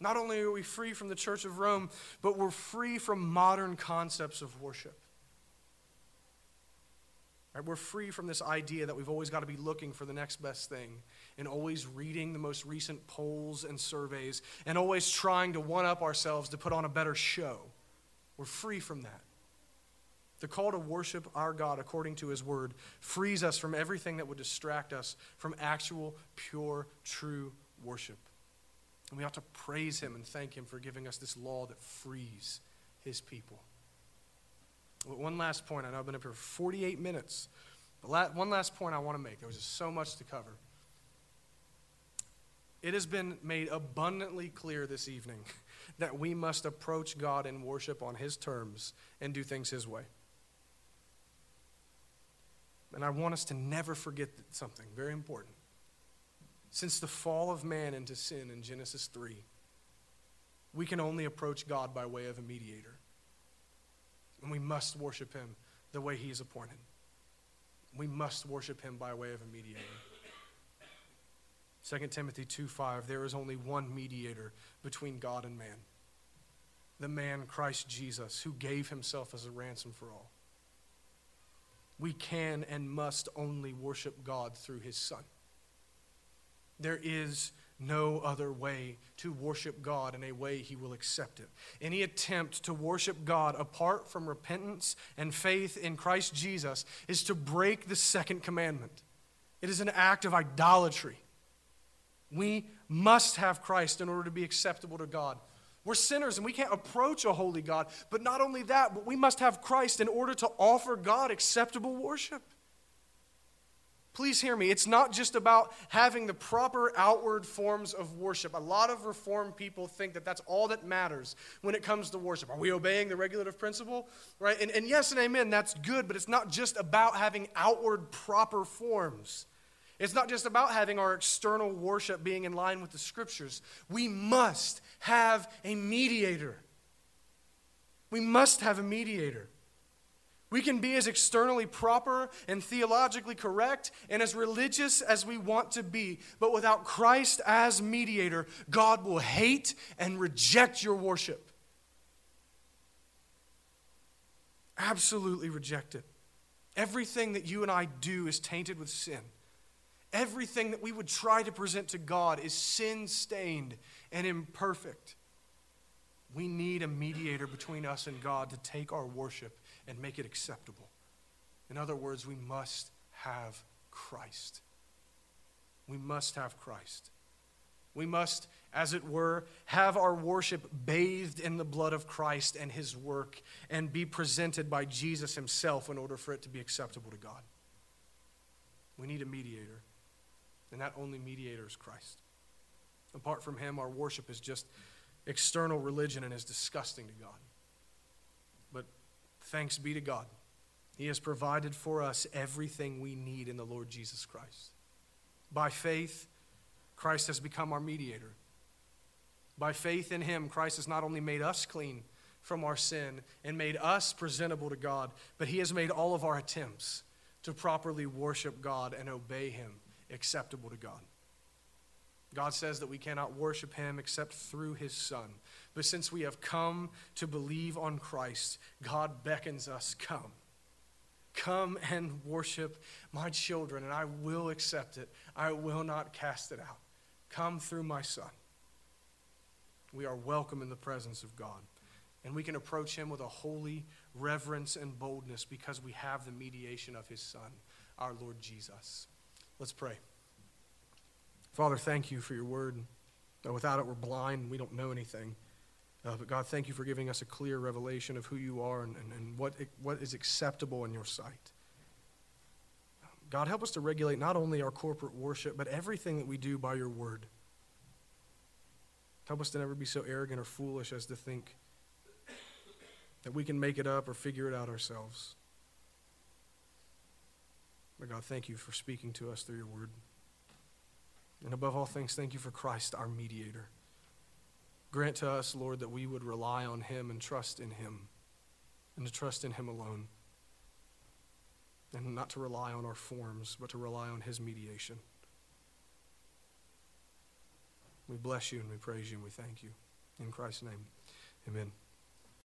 [0.00, 1.88] Not only are we free from the Church of Rome,
[2.20, 4.98] but we're free from modern concepts of worship.
[7.56, 7.64] Right?
[7.64, 10.42] We're free from this idea that we've always got to be looking for the next
[10.42, 11.00] best thing
[11.38, 16.02] and always reading the most recent polls and surveys and always trying to one up
[16.02, 17.60] ourselves to put on a better show.
[18.36, 19.22] We're free from that.
[20.40, 24.28] The call to worship our God according to His Word frees us from everything that
[24.28, 28.18] would distract us from actual, pure, true worship.
[29.08, 31.80] And we ought to praise Him and thank Him for giving us this law that
[31.80, 32.60] frees
[33.02, 33.62] His people.
[35.06, 35.86] One last point.
[35.86, 37.48] I know I've been up here for 48 minutes.
[38.02, 39.40] But one last point I want to make.
[39.40, 40.56] There was just so much to cover.
[42.82, 45.40] It has been made abundantly clear this evening
[45.98, 50.02] that we must approach God in worship on His terms and do things His way.
[52.94, 55.54] And I want us to never forget something very important.
[56.70, 59.36] Since the fall of man into sin in Genesis 3,
[60.72, 62.95] we can only approach God by way of a mediator.
[64.46, 65.56] And we must worship him
[65.90, 66.78] the way he is appointed.
[67.98, 69.80] We must worship him by way of a mediator.
[71.88, 74.52] 2 Timothy 2 5, there is only one mediator
[74.84, 75.74] between God and man
[77.00, 80.30] the man Christ Jesus, who gave himself as a ransom for all.
[81.98, 85.24] We can and must only worship God through his Son.
[86.78, 91.48] There is no other way to worship God in a way he will accept it.
[91.80, 97.34] Any attempt to worship God apart from repentance and faith in Christ Jesus is to
[97.34, 99.02] break the second commandment.
[99.60, 101.18] It is an act of idolatry.
[102.30, 105.38] We must have Christ in order to be acceptable to God.
[105.84, 107.86] We're sinners and we can't approach a holy God.
[108.10, 111.94] But not only that, but we must have Christ in order to offer God acceptable
[111.94, 112.42] worship.
[114.16, 114.70] Please hear me.
[114.70, 118.54] It's not just about having the proper outward forms of worship.
[118.54, 122.18] A lot of Reformed people think that that's all that matters when it comes to
[122.18, 122.48] worship.
[122.48, 124.08] Are we obeying the regulative principle?
[124.38, 124.58] Right?
[124.58, 128.64] And, and yes and amen, that's good, but it's not just about having outward proper
[128.64, 129.44] forms.
[129.98, 133.60] It's not just about having our external worship being in line with the scriptures.
[133.90, 136.56] We must have a mediator.
[138.10, 139.50] We must have a mediator.
[140.50, 145.72] We can be as externally proper and theologically correct and as religious as we want
[145.72, 151.50] to be, but without Christ as mediator, God will hate and reject your worship.
[154.78, 156.04] Absolutely reject it.
[156.76, 159.20] Everything that you and I do is tainted with sin.
[160.12, 163.74] Everything that we would try to present to God is sin stained
[164.12, 165.16] and imperfect.
[166.34, 170.26] We need a mediator between us and God to take our worship and make it
[170.26, 170.88] acceptable.
[171.70, 174.60] In other words, we must have Christ.
[175.88, 177.10] We must have Christ.
[177.94, 182.70] We must, as it were, have our worship bathed in the blood of Christ and
[182.70, 187.10] his work and be presented by Jesus himself in order for it to be acceptable
[187.10, 187.40] to God.
[188.98, 189.82] We need a mediator,
[190.72, 192.20] and that only mediator is Christ.
[193.14, 194.66] Apart from him, our worship is just
[195.26, 197.34] external religion and is disgusting to God.
[199.46, 200.26] Thanks be to God.
[200.96, 204.72] He has provided for us everything we need in the Lord Jesus Christ.
[205.52, 206.26] By faith,
[206.96, 208.32] Christ has become our mediator.
[209.58, 212.02] By faith in him, Christ has not only made us clean
[212.42, 216.24] from our sin and made us presentable to God, but he has made all of
[216.24, 217.02] our attempts
[217.42, 219.80] to properly worship God and obey him
[220.10, 221.00] acceptable to God.
[222.34, 225.34] God says that we cannot worship him except through his Son.
[225.74, 230.32] But since we have come to believe on Christ, God beckons us come.
[231.34, 235.08] Come and worship my children, and I will accept it.
[235.36, 236.78] I will not cast it out.
[237.28, 238.30] Come through my Son.
[239.92, 241.60] We are welcome in the presence of God.
[242.24, 246.32] And we can approach him with a holy reverence and boldness because we have the
[246.32, 247.52] mediation of his Son,
[247.98, 249.06] our Lord Jesus.
[249.58, 249.98] Let's pray.
[251.56, 252.84] Father, thank you for your word.
[253.50, 254.50] Without it, we're blind.
[254.50, 255.36] We don't know anything.
[256.04, 258.82] Uh, but God, thank you for giving us a clear revelation of who you are
[258.82, 261.52] and, and, and what, what is acceptable in your sight.
[263.30, 266.58] God, help us to regulate not only our corporate worship, but everything that we do
[266.58, 267.24] by your word.
[269.26, 271.56] Help us to never be so arrogant or foolish as to think
[273.22, 275.36] that we can make it up or figure it out ourselves.
[277.98, 279.88] But God, thank you for speaking to us through your word.
[281.44, 283.68] And above all things, thank you for Christ, our mediator.
[284.90, 288.08] Grant to us, Lord, that we would rely on him and trust in him,
[288.96, 290.08] and to trust in him alone.
[291.94, 294.98] And not to rely on our forms, but to rely on his mediation.
[298.08, 299.70] We bless you and we praise you and we thank you.
[300.20, 300.86] In Christ's name,
[301.48, 301.72] amen.